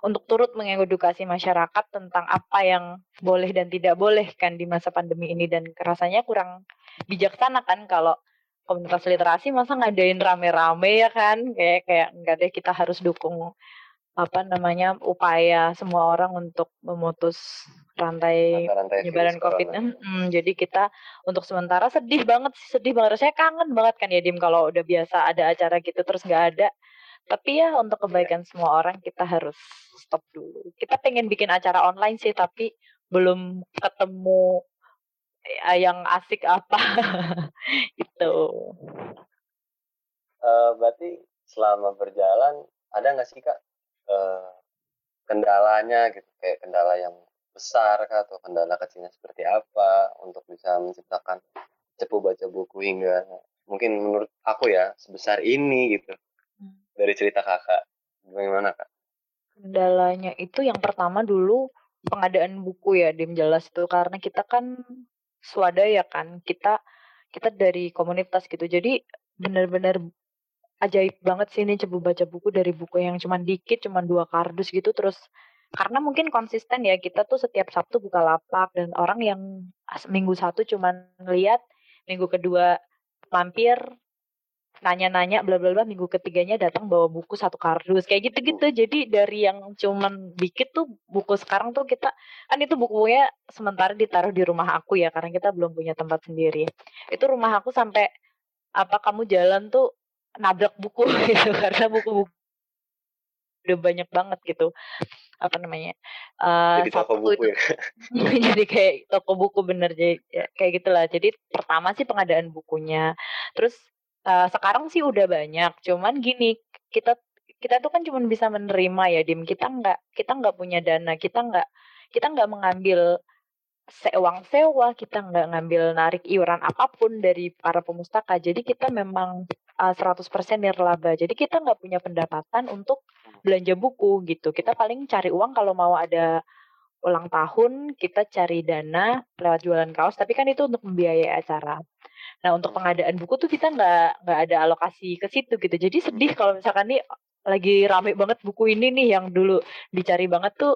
[0.00, 2.84] untuk turut mengedukasi masyarakat tentang apa yang
[3.20, 6.64] boleh dan tidak boleh kan di masa pandemi ini dan rasanya kurang
[7.08, 8.16] bijaksana kan kalau
[8.66, 13.54] komunitas literasi masa ngadain rame-rame ya kan kayak kayak enggak deh kita harus dukung
[14.16, 17.36] apa namanya upaya semua orang untuk memutus
[18.00, 18.64] rantai
[19.04, 19.66] penyebaran COVID.
[19.68, 19.92] corona.
[19.92, 20.88] Mm, jadi kita
[21.28, 23.20] untuk sementara sedih banget sih, sedih banget.
[23.20, 26.68] Saya kangen banget kan ya Dim kalau udah biasa ada acara gitu terus nggak ada.
[27.28, 29.56] Tapi ya untuk kebaikan semua orang kita harus
[30.00, 30.72] stop dulu.
[30.80, 32.72] Kita pengen bikin acara online sih tapi
[33.12, 34.64] belum ketemu
[35.78, 36.78] yang asik apa
[38.04, 38.34] itu.
[40.42, 41.10] Eh, berarti
[41.46, 42.62] selama berjalan
[42.94, 43.58] ada nggak sih kak
[44.10, 44.50] eh,
[45.26, 47.14] kendalanya gitu kayak kendala yang
[47.50, 51.40] besar kah atau kendala kecilnya seperti apa untuk bisa menciptakan
[51.96, 53.24] cepu baca buku hingga
[53.66, 56.14] mungkin menurut aku ya sebesar ini gitu
[56.56, 56.72] Hmm.
[56.96, 57.84] dari cerita kakak
[58.24, 58.88] bagaimana kak?
[59.60, 61.68] Kendalanya itu yang pertama dulu
[62.08, 64.80] pengadaan buku ya Dim jelas itu karena kita kan
[65.46, 66.82] swadaya kan kita
[67.30, 68.66] kita dari komunitas gitu.
[68.66, 69.02] Jadi
[69.38, 70.00] benar-benar
[70.82, 74.74] ajaib banget sih ini coba baca buku dari buku yang cuman dikit cuman dua kardus
[74.74, 74.90] gitu.
[74.90, 75.16] Terus
[75.74, 79.40] karena mungkin konsisten ya kita tuh setiap Sabtu buka lapak dan orang yang
[80.10, 81.58] minggu satu cuman lihat
[82.06, 82.78] minggu kedua
[83.34, 83.76] mampir
[84.84, 88.66] nanya-nanya bla bla bla minggu ketiganya datang bawa buku satu kardus kayak gitu-gitu.
[88.72, 92.12] Jadi dari yang cuman dikit tuh buku sekarang tuh kita
[92.50, 96.68] kan itu bukunya sementara ditaruh di rumah aku ya karena kita belum punya tempat sendiri.
[97.08, 98.08] Itu rumah aku sampai
[98.76, 99.96] apa kamu jalan tuh
[100.36, 102.32] nabrak buku gitu karena buku-buku
[103.66, 104.70] udah banyak banget gitu.
[105.36, 105.92] Apa namanya
[106.40, 107.56] eh, Jadi toko buku itu ya.
[108.54, 111.04] jadi kayak toko buku bener jadi ya, kayak gitulah.
[111.10, 113.18] Jadi pertama sih pengadaan bukunya.
[113.56, 113.74] Terus
[114.28, 115.72] eh, sekarang sih udah banyak.
[115.86, 116.58] Cuman gini
[116.94, 117.16] kita
[117.62, 119.42] kita tuh kan cuma bisa menerima ya dim.
[119.46, 121.12] Kita nggak kita nggak punya dana.
[121.16, 121.68] Kita nggak
[122.14, 123.00] kita nggak mengambil
[123.86, 128.34] sewang sewa kita nggak ngambil narik iuran apa pun dari para pemustaka.
[128.42, 129.46] Jadi kita memang
[129.78, 130.26] uh, 100%
[130.58, 131.14] nirlaba.
[131.14, 133.06] Jadi kita nggak punya pendapatan untuk
[133.46, 134.50] belanja buku gitu.
[134.50, 136.42] Kita paling cari uang kalau mau ada
[137.06, 140.18] ulang tahun kita cari dana lewat jualan kaos.
[140.18, 141.78] Tapi kan itu untuk membiayai acara
[142.44, 145.76] nah untuk pengadaan buku tuh kita nggak nggak ada alokasi ke situ gitu.
[145.76, 147.00] Jadi sedih kalau misalkan nih
[147.46, 149.62] lagi rame banget buku ini nih yang dulu
[149.94, 150.74] dicari banget tuh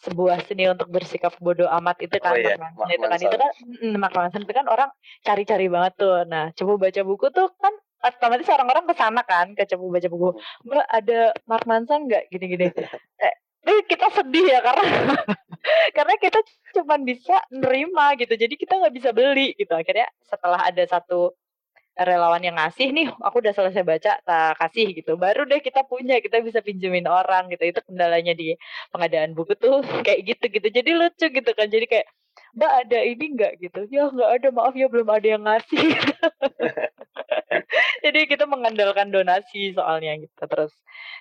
[0.00, 3.20] sebuah seni untuk bersikap bodoh amat itu kan Oh iya, Mark Manson Mark itu kan
[3.20, 3.40] itu Manson.
[3.40, 3.50] kan
[3.84, 6.16] mm, Mark Manson itu kan orang cari-cari banget tuh.
[6.24, 10.28] Nah coba baca buku tuh kan otomatis orang-orang ke sana kan ke coba baca buku.
[10.64, 12.22] Mbak ada Mark Manson nggak?
[12.32, 12.72] Gini-gini.
[13.20, 13.34] eh,
[13.66, 14.84] eh, kita sedih ya karena
[15.96, 16.40] karena kita
[16.76, 18.34] cuma bisa nerima gitu.
[18.34, 19.72] Jadi kita nggak bisa beli gitu.
[19.76, 21.34] Akhirnya setelah ada satu
[22.00, 25.20] relawan yang ngasih nih aku udah selesai baca tak kasih gitu.
[25.20, 27.64] Baru deh kita punya kita bisa pinjemin orang gitu.
[27.68, 28.56] Itu kendalanya di
[28.94, 31.68] pengadaan buku tuh kayak gitu gitu jadi lucu gitu kan.
[31.68, 32.06] Jadi kayak
[32.56, 33.52] mbak ada ini nggak?
[33.60, 33.80] Gitu.
[33.92, 34.48] Ya nggak ada.
[34.54, 35.86] Maaf ya belum ada yang ngasih
[38.04, 40.42] jadi kita mengandalkan donasi soalnya gitu.
[40.50, 40.72] Terus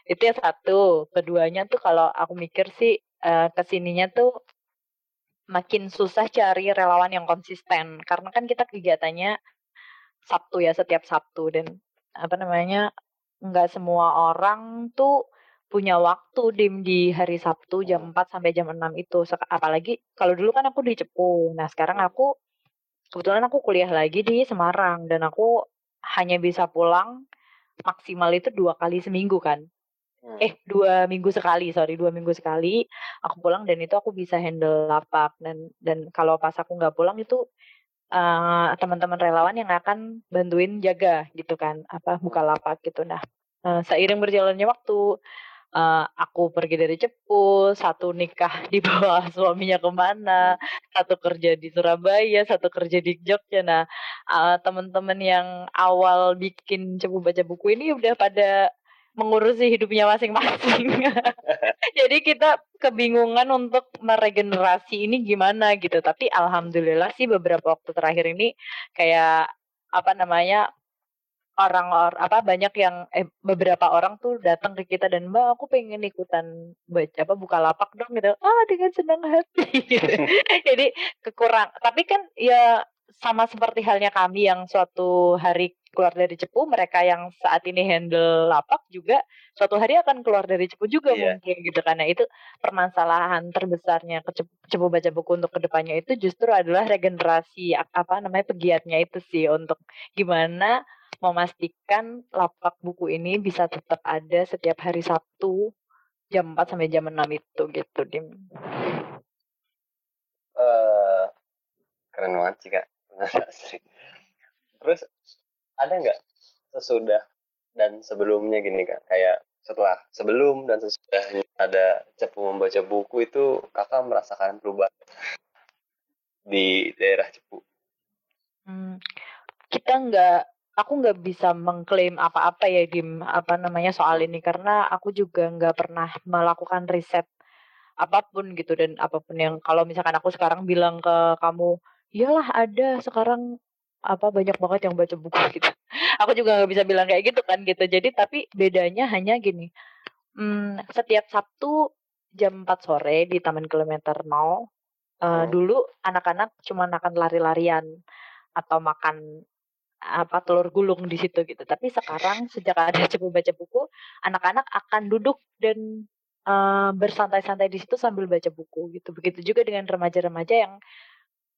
[0.08, 1.08] itu ya satu.
[1.14, 4.32] Keduanya tuh kalau aku mikir sih eh, ke sininya tuh
[5.50, 8.00] makin susah cari relawan yang konsisten.
[8.06, 9.38] Karena kan kita kegiatannya
[10.30, 11.44] Sabtu ya setiap Sabtu.
[11.56, 11.66] Dan
[12.14, 12.92] apa namanya
[13.40, 15.28] nggak semua orang tuh
[15.70, 19.20] punya waktu dim di hari Sabtu jam 4 sampai jam 6 itu.
[19.50, 21.54] Apalagi kalau dulu kan aku di Cepu.
[21.58, 22.38] Nah sekarang aku
[23.12, 25.10] kebetulan aku kuliah lagi di Semarang.
[25.10, 25.66] Dan aku
[26.04, 27.24] hanya bisa pulang
[27.84, 29.64] maksimal itu dua kali seminggu kan
[30.20, 30.36] Hmm.
[30.44, 32.84] eh dua minggu sekali sorry dua minggu sekali
[33.24, 37.16] aku pulang dan itu aku bisa handle lapak dan dan kalau pas aku nggak pulang
[37.24, 37.48] itu
[38.12, 43.24] uh, teman-teman relawan yang akan bantuin jaga gitu kan apa buka lapak gitu nah
[43.64, 45.24] uh, seiring berjalannya waktu
[45.74, 50.58] uh, aku pergi dari Cepu, satu nikah di bawah suaminya ke mana,
[50.94, 53.62] satu kerja di Surabaya, satu kerja di Jogja.
[53.62, 53.84] Nah,
[54.30, 58.74] uh, teman-teman yang awal bikin Cepu baca buku ini udah pada
[59.18, 60.88] mengurusi hidupnya masing-masing.
[62.00, 66.00] Jadi kita kebingungan untuk meregenerasi ini gimana gitu.
[66.00, 68.56] Tapi alhamdulillah sih beberapa waktu terakhir ini
[68.96, 69.52] kayak
[69.90, 70.70] apa namanya
[71.60, 75.68] orang or apa banyak yang eh, beberapa orang tuh datang ke kita dan mbak aku
[75.68, 78.32] pengen ikutan baca apa buka lapak dong gitu.
[78.40, 79.68] Ah dengan senang hati.
[80.68, 80.86] Jadi
[81.20, 82.88] kekurang tapi kan ya
[83.20, 88.48] sama seperti halnya kami yang suatu hari keluar dari cepu mereka yang saat ini handle
[88.48, 89.20] lapak juga
[89.58, 91.36] suatu hari akan keluar dari cepu juga yeah.
[91.36, 92.24] mungkin gitu karena itu
[92.62, 98.22] permasalahan terbesarnya ke cepu, cepu baca buku untuk ke depannya itu justru adalah regenerasi apa
[98.22, 99.82] namanya pegiatnya itu sih untuk
[100.14, 100.86] gimana
[101.20, 105.72] memastikan lapak buku ini bisa tetap ada setiap hari Sabtu
[106.32, 108.26] jam 4 sampai jam 6 itu gitu, Dim.
[110.56, 111.26] Uh,
[112.12, 112.88] keren banget sih, Kak.
[114.80, 115.02] Terus
[115.76, 116.20] ada nggak
[116.76, 117.24] sesudah
[117.76, 119.04] dan sebelumnya gini, Kak?
[119.08, 124.90] Kayak setelah sebelum dan sesudah ada cepu membaca buku itu kakak merasakan perubahan
[126.42, 127.62] di daerah cepu
[128.66, 128.98] hmm,
[129.70, 130.42] kita nggak
[130.80, 134.40] aku nggak bisa mengklaim apa-apa ya Dim apa namanya soal ini.
[134.40, 137.28] Karena aku juga nggak pernah melakukan riset
[138.00, 138.74] apa pun gitu.
[138.80, 141.70] Dan apa pun yang kalau misalkan aku sekarang bilang ke kamu
[142.16, 143.60] iyalah ada sekarang
[144.00, 145.70] apa banyak banget yang baca buku gitu.
[146.24, 147.84] Aku juga nggak bisa bilang kayak gitu kan gitu.
[147.86, 149.72] Jadi tapi bedanya hanya gini.
[150.38, 151.92] Hmm, setiap Sabtu
[152.32, 154.70] jam 4 sore di Taman Kilometer Mall
[155.24, 157.86] uh, dulu anak-anak cuma akan lari-larian
[158.56, 159.46] atau makan
[160.00, 161.64] apa telur gulung di situ gitu.
[161.68, 163.82] Tapi sekarang sejak ada cepu baca buku,
[164.24, 166.08] anak-anak akan duduk dan
[166.48, 169.12] uh, bersantai-santai di situ sambil baca buku gitu.
[169.12, 170.74] Begitu juga dengan remaja-remaja yang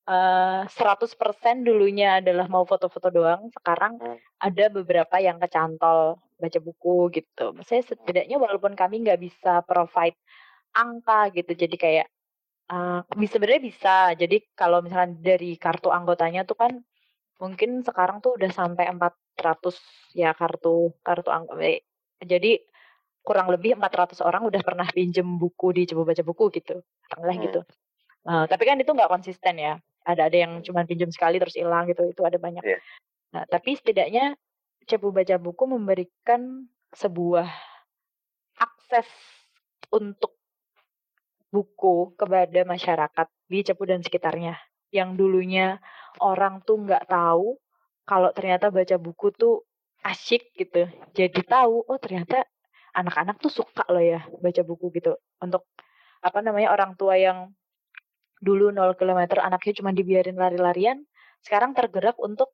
[0.10, 4.18] uh, 100% dulunya adalah mau foto-foto doang, sekarang hmm.
[4.42, 7.54] ada beberapa yang kecantol baca buku gitu.
[7.62, 10.18] Saya setidaknya walaupun kami nggak bisa provide
[10.74, 12.08] angka gitu, jadi kayak
[12.72, 13.96] uh, sebenarnya bisa.
[14.18, 16.74] Jadi kalau misalkan dari kartu anggotanya tuh kan
[17.42, 19.74] mungkin sekarang tuh udah sampai 400
[20.14, 21.82] ya kartu kartu eh,
[22.22, 22.62] jadi
[23.26, 27.46] kurang lebih 400 orang udah pernah pinjem buku di coba baca buku gitu katakanlah hmm.
[27.50, 27.62] gitu
[28.30, 29.74] uh, tapi kan itu nggak konsisten ya
[30.06, 32.82] ada ada yang cuma pinjam sekali terus hilang gitu itu ada banyak yeah.
[33.34, 34.38] nah tapi setidaknya
[34.86, 37.50] cepu baca buku memberikan sebuah
[38.58, 39.10] akses
[39.90, 40.38] untuk
[41.52, 44.56] buku kepada masyarakat di Cepu dan sekitarnya
[44.96, 45.84] yang dulunya
[46.20, 47.56] orang tuh nggak tahu
[48.04, 49.64] kalau ternyata baca buku tuh
[50.04, 50.90] asyik gitu.
[51.16, 52.44] Jadi tahu oh ternyata
[52.98, 55.16] anak-anak tuh suka loh ya baca buku gitu.
[55.40, 55.70] Untuk
[56.22, 57.54] apa namanya orang tua yang
[58.42, 61.06] dulu 0 km anaknya cuma dibiarin lari-larian,
[61.46, 62.50] sekarang tergerak untuk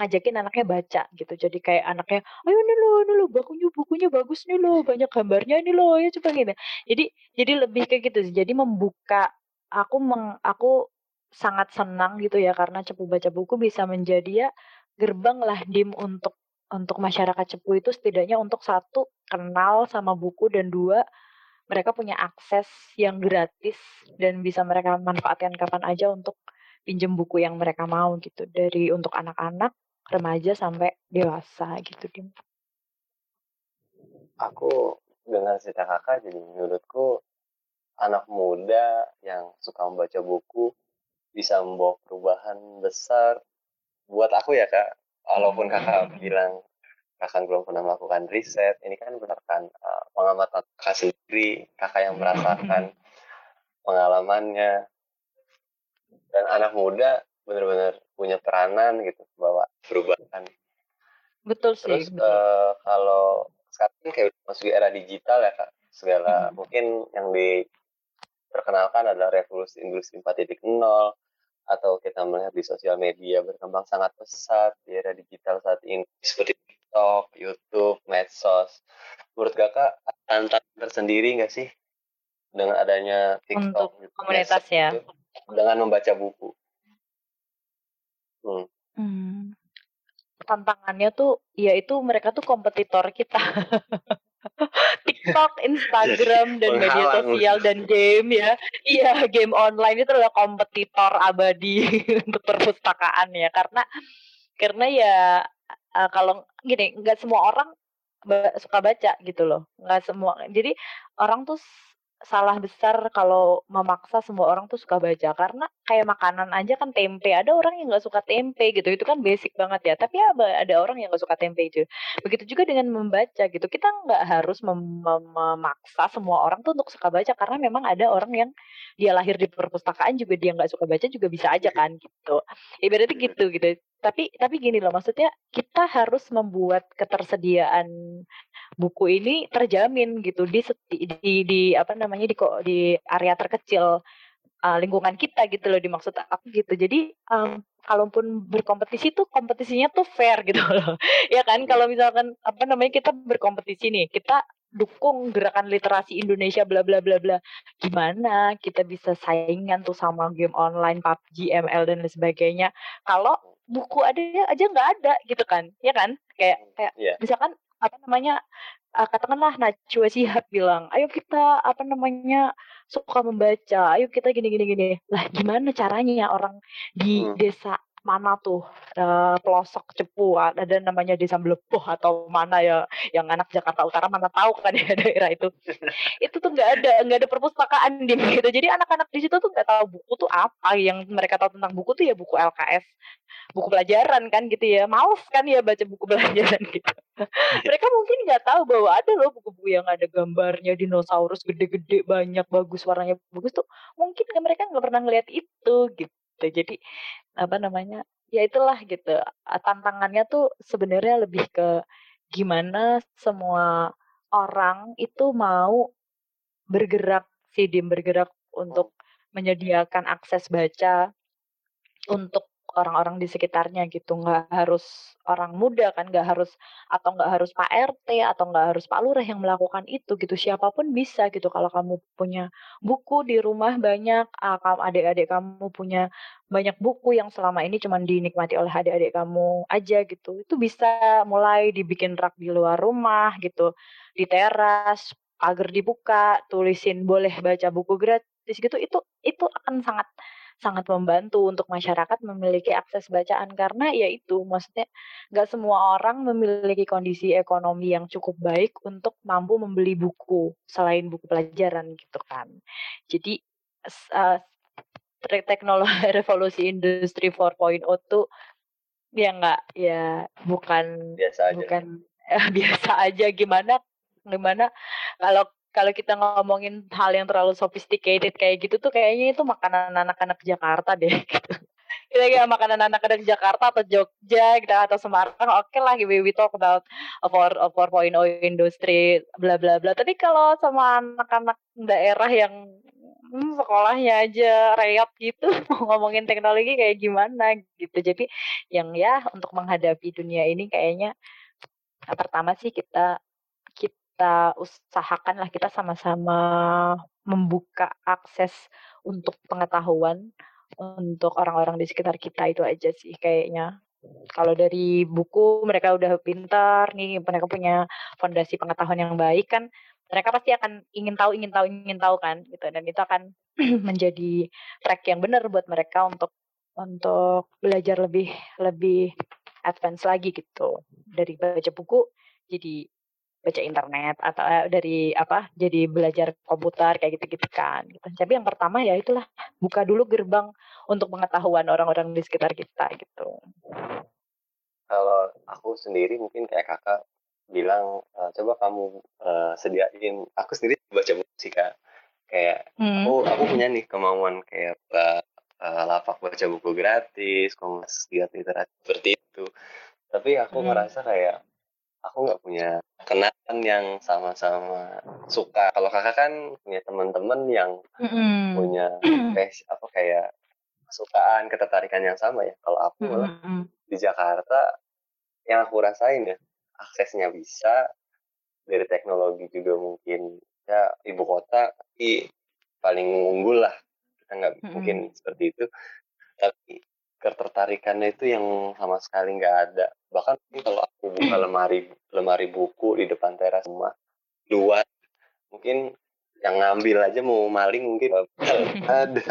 [0.00, 1.34] ngajakin anaknya baca gitu.
[1.36, 5.60] Jadi kayak anaknya, ayo nih lo, nih lo, bukunya bukunya bagus nih lo, banyak gambarnya
[5.62, 6.54] nih lo, ya coba gitu.
[6.88, 7.04] Jadi
[7.36, 8.20] jadi lebih kayak gitu.
[8.32, 9.30] Jadi membuka
[9.70, 10.88] aku meng, aku
[11.30, 14.50] sangat senang gitu ya karena Cepu baca buku bisa menjadi ya
[14.98, 16.34] gerbang lah dim untuk
[16.70, 21.06] untuk masyarakat Cepu itu setidaknya untuk satu kenal sama buku dan dua
[21.70, 22.66] mereka punya akses
[22.98, 23.78] yang gratis
[24.18, 26.34] dan bisa mereka manfaatkan kapan aja untuk
[26.82, 29.70] pinjem buku yang mereka mau gitu dari untuk anak-anak
[30.10, 32.26] remaja sampai dewasa gitu dim.
[34.34, 37.22] Aku dengan cerita kakak jadi menurutku
[38.02, 40.74] anak muda yang suka membaca buku
[41.30, 43.38] bisa membawa perubahan besar
[44.10, 44.98] buat aku ya kak.
[45.26, 46.64] Walaupun kakak bilang
[47.20, 52.82] kakak belum pernah melakukan riset ini kan berdasarkan uh, pengamatan kakak sendiri kakak yang merasakan
[53.86, 54.88] pengalamannya.
[56.30, 60.46] Dan anak muda benar-benar punya peranan gitu bawa perubahan.
[61.42, 62.22] Betul sih terus betul.
[62.22, 66.54] Uh, kalau sekarang kayak masuk era digital ya kak segala hmm.
[66.54, 66.84] mungkin
[67.16, 67.66] yang di
[68.50, 70.58] terkenalkan adalah revolusi industri 4.0
[71.70, 76.58] atau kita melihat di sosial media berkembang sangat pesat di era digital saat ini seperti
[76.66, 78.82] TikTok, YouTube, medsos.
[79.38, 81.70] Menurut kakak tantangan tersendiri nggak sih
[82.50, 85.14] dengan adanya TikTok, Untuk komunitas ya, gitu,
[85.54, 86.50] dengan membaca buku?
[88.40, 88.66] Hmm.
[88.96, 89.52] Hmm.
[90.40, 93.38] tantangannya tuh ya itu mereka tuh kompetitor kita.
[95.06, 98.54] TikTok, Instagram dan media sosial dan game ya.
[98.84, 101.86] Iya, game online itu adalah kompetitor abadi
[102.28, 103.48] untuk perpustakaan ya.
[103.52, 103.82] Karena
[104.56, 105.16] karena ya
[105.96, 107.68] uh, kalau gini nggak semua orang
[108.60, 109.68] suka baca gitu loh.
[109.80, 110.76] Nggak semua jadi
[111.16, 111.60] orang tuh
[112.22, 115.30] salah besar kalau memaksa semua orang tuh suka baca.
[115.34, 117.32] Karena kayak makanan aja kan tempe.
[117.32, 118.88] Ada orang yang nggak suka tempe gitu.
[118.92, 119.94] Itu kan basic banget ya.
[119.96, 121.84] Tapi ya ada orang yang nggak suka tempe itu.
[122.24, 123.66] Begitu juga dengan membaca gitu.
[123.66, 124.80] Kita nggak harus mem
[125.34, 127.32] memaksa semua orang tuh untuk suka baca.
[127.36, 128.50] Karena memang ada orang yang
[129.00, 132.42] dia lahir di perpustakaan juga dia nggak suka baca juga bisa aja kan gitu.
[132.84, 133.66] Ibaratnya gitu gitu
[134.00, 137.86] tapi tapi gini loh maksudnya kita harus membuat ketersediaan
[138.74, 144.00] buku ini terjamin gitu di di, di apa namanya di di area terkecil
[144.64, 146.72] uh, lingkungan kita gitu loh dimaksud aku gitu.
[146.76, 150.96] Jadi um, kalaupun berkompetisi tuh kompetisinya tuh fair gitu loh
[151.34, 151.64] ya kan?
[151.64, 157.18] Kalau misalkan apa namanya kita berkompetisi nih kita dukung gerakan literasi Indonesia bla bla bla
[157.18, 157.42] bla
[157.82, 162.68] gimana kita bisa saingan tuh sama game online PUBG ML dan lain sebagainya?
[163.02, 163.34] Kalau
[163.70, 167.14] buku ada aja nggak ada gitu kan ya kan kayak kayak yeah.
[167.22, 168.42] misalkan apa namanya
[168.98, 172.52] uh, katakanlah Najwa Shihab bilang ayo kita apa namanya
[172.90, 176.58] suka membaca ayo kita gini gini gini lah gimana caranya orang
[176.92, 177.38] di hmm.
[177.38, 178.64] desa mana tuh
[178.96, 184.32] uh, pelosok cepu ada namanya desa Bleboh atau mana ya yang anak Jakarta Utara mana
[184.32, 185.52] tahu kan ya daerah itu.
[186.16, 188.48] Itu tuh nggak ada nggak ada perpustakaan di gitu.
[188.48, 191.90] Jadi anak-anak di situ tuh nggak tahu buku tuh apa yang mereka tahu tentang buku
[191.92, 192.84] tuh ya buku LKS
[193.52, 194.88] buku pelajaran kan gitu ya.
[194.88, 196.92] Males kan ya baca buku pelajaran gitu.
[197.68, 202.80] Mereka mungkin nggak tahu bahwa ada loh buku-buku yang ada gambarnya dinosaurus gede-gede banyak bagus
[202.88, 203.68] warnanya bagus tuh.
[204.00, 206.80] Mungkin mereka nggak pernah ngeliat itu gitu jadi
[207.36, 209.20] apa namanya ya itulah gitu.
[209.44, 211.84] Tantangannya tuh sebenarnya lebih ke
[212.30, 213.90] gimana semua
[214.30, 215.90] orang itu mau
[216.70, 218.94] bergerak sih bergerak untuk
[219.34, 221.10] menyediakan akses baca
[222.10, 224.18] untuk orang-orang di sekitarnya gitu.
[224.20, 224.84] Nggak harus
[225.26, 226.50] orang muda kan nggak harus
[226.90, 230.34] atau nggak harus Pak RT atau nggak harus Pak Lurah yang melakukan itu gitu.
[230.34, 232.50] Siapa pun bisa gitu kalau kamu punya
[232.82, 234.26] buku di rumah banyak
[234.86, 236.10] adik-adik kamu punya
[236.50, 240.42] banyak buku yang selama ini cuma dinikmati oleh adik-adik kamu aja gitu.
[240.42, 243.72] Itu bisa mulai dibikin rak di luar rumah gitu
[244.18, 248.76] di teras agar dibuka tulisin boleh baca buku gratis gitu.
[248.76, 250.08] Itu itu akan sangat
[250.60, 253.48] sangat membantu untuk masyarakat memiliki akses bacaan.
[253.56, 254.86] Karena ya itu maksudnya
[255.32, 261.24] nggak semua orang memiliki kondisi ekonomi yang cukup baik untuk mampu membeli buku selain buku
[261.24, 262.46] pelajaran gitu kan.
[263.08, 263.40] Jadi
[264.12, 264.38] uh,
[265.24, 268.28] teknologi revolusi industri 4.0 tuh
[269.10, 271.56] ya nggak ya bukan biasa aja.
[271.56, 271.84] bukan
[272.28, 273.26] eh, biasa aja.
[273.32, 273.80] Gimana
[274.20, 274.68] gimana
[275.16, 280.38] kalau kalau kita ngomongin hal yang terlalu sophisticated kayak gitu tuh kayaknya itu makanan anak-anak
[280.42, 281.52] Jakarta deh gitu.
[282.10, 286.50] Kita kayak makanan anak-anak Jakarta atau Jogja gitu atau Semarang oke okay lah we, talk
[286.58, 286.82] about
[287.22, 288.10] a 4 a 4.0
[288.42, 289.94] industry bla bla bla.
[289.94, 292.66] Tapi kalau sama anak-anak daerah yang
[293.30, 295.46] hmm, sekolahnya aja reot gitu
[295.86, 297.98] ngomongin teknologi kayak gimana gitu.
[298.02, 298.26] Jadi
[298.74, 301.14] yang ya untuk menghadapi dunia ini kayaknya
[302.10, 303.22] pertama sih kita
[304.20, 306.36] kita usahakan lah kita sama-sama
[307.24, 308.52] membuka akses
[309.00, 310.28] untuk pengetahuan
[310.76, 313.80] untuk orang-orang di sekitar kita itu aja sih kayaknya.
[314.28, 317.88] Kalau dari buku mereka udah pintar nih, mereka punya
[318.20, 319.72] fondasi pengetahuan yang baik kan,
[320.12, 323.32] mereka pasti akan ingin tahu, ingin tahu, ingin tahu kan gitu dan itu akan
[323.88, 324.52] menjadi
[324.84, 326.36] track yang benar buat mereka untuk
[326.76, 328.28] untuk belajar lebih
[328.60, 329.16] lebih
[329.64, 330.84] advance lagi gitu.
[331.08, 332.04] Dari baca buku
[332.52, 332.84] jadi
[333.40, 338.04] baca internet atau eh, dari apa jadi belajar komputer kayak gitu-gitu kan gitu.
[338.04, 339.24] Tapi yang pertama ya itulah
[339.56, 340.52] buka dulu gerbang
[340.88, 343.40] untuk pengetahuan orang-orang di sekitar kita gitu.
[344.90, 347.06] Kalau aku sendiri mungkin kayak kakak
[347.50, 351.74] bilang e, coba kamu uh, sediain aku sendiri baca buku sih kak
[352.30, 353.02] kayak hmm.
[353.02, 355.18] aku aku punya nih kemauan kayak uh,
[355.58, 359.44] uh, lapak baca buku gratis kongres lihat literasi seperti itu
[360.14, 360.66] tapi aku hmm.
[360.70, 361.42] ngerasa kayak
[362.00, 362.70] aku nggak punya
[363.04, 365.72] kenalan yang sama-sama suka.
[365.72, 366.32] Kalau kakak kan
[366.64, 367.70] punya teman-teman yang
[368.00, 368.56] mm-hmm.
[368.56, 368.86] punya
[369.36, 370.28] face apa kayak
[370.88, 372.54] kesukaan, ketertarikan yang sama ya.
[372.64, 373.62] Kalau aku malah mm-hmm.
[373.88, 374.80] di Jakarta
[375.48, 376.36] yang aku rasain ya
[376.80, 377.88] aksesnya bisa
[378.64, 382.30] dari teknologi juga mungkin ya ibu kota tapi
[382.78, 383.74] paling unggul lah
[384.22, 384.72] kita nggak mm-hmm.
[384.72, 385.64] mungkin seperti itu
[386.38, 386.80] tapi
[387.20, 389.86] ketertarikannya itu yang sama sekali nggak ada.
[390.08, 393.92] Bahkan kalau aku buka lemari lemari buku di depan teras rumah
[394.50, 394.82] luar
[395.52, 395.94] mungkin
[396.40, 398.10] yang ngambil aja mau maling mungkin
[398.88, 399.28] ada.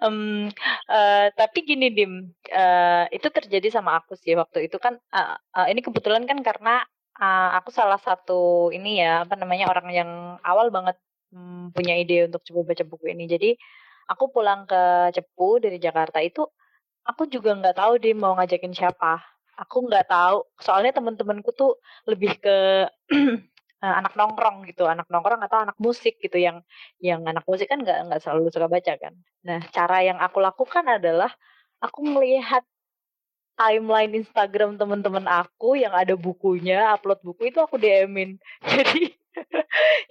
[0.00, 0.48] Um,
[0.88, 5.66] uh, tapi gini dim uh, itu terjadi sama aku sih waktu itu kan uh, uh,
[5.68, 6.80] ini kebetulan kan karena
[7.20, 10.96] uh, aku salah satu ini ya apa namanya orang yang awal banget
[11.36, 13.28] um, punya ide untuk coba baca buku ini.
[13.28, 13.50] Jadi
[14.10, 16.42] aku pulang ke Cepu dari Jakarta itu
[17.06, 19.22] aku juga nggak tahu dia mau ngajakin siapa
[19.60, 21.76] aku nggak tahu soalnya teman-temanku tuh
[22.08, 22.88] lebih ke
[23.84, 26.64] uh, anak nongkrong gitu, anak nongkrong atau anak musik gitu yang
[26.96, 29.12] yang anak musik kan nggak nggak selalu suka baca kan.
[29.44, 31.28] Nah, cara yang aku lakukan adalah
[31.84, 32.64] aku melihat
[33.60, 38.40] timeline Instagram teman-teman aku yang ada bukunya, upload buku itu aku DM-in.
[38.72, 39.12] Jadi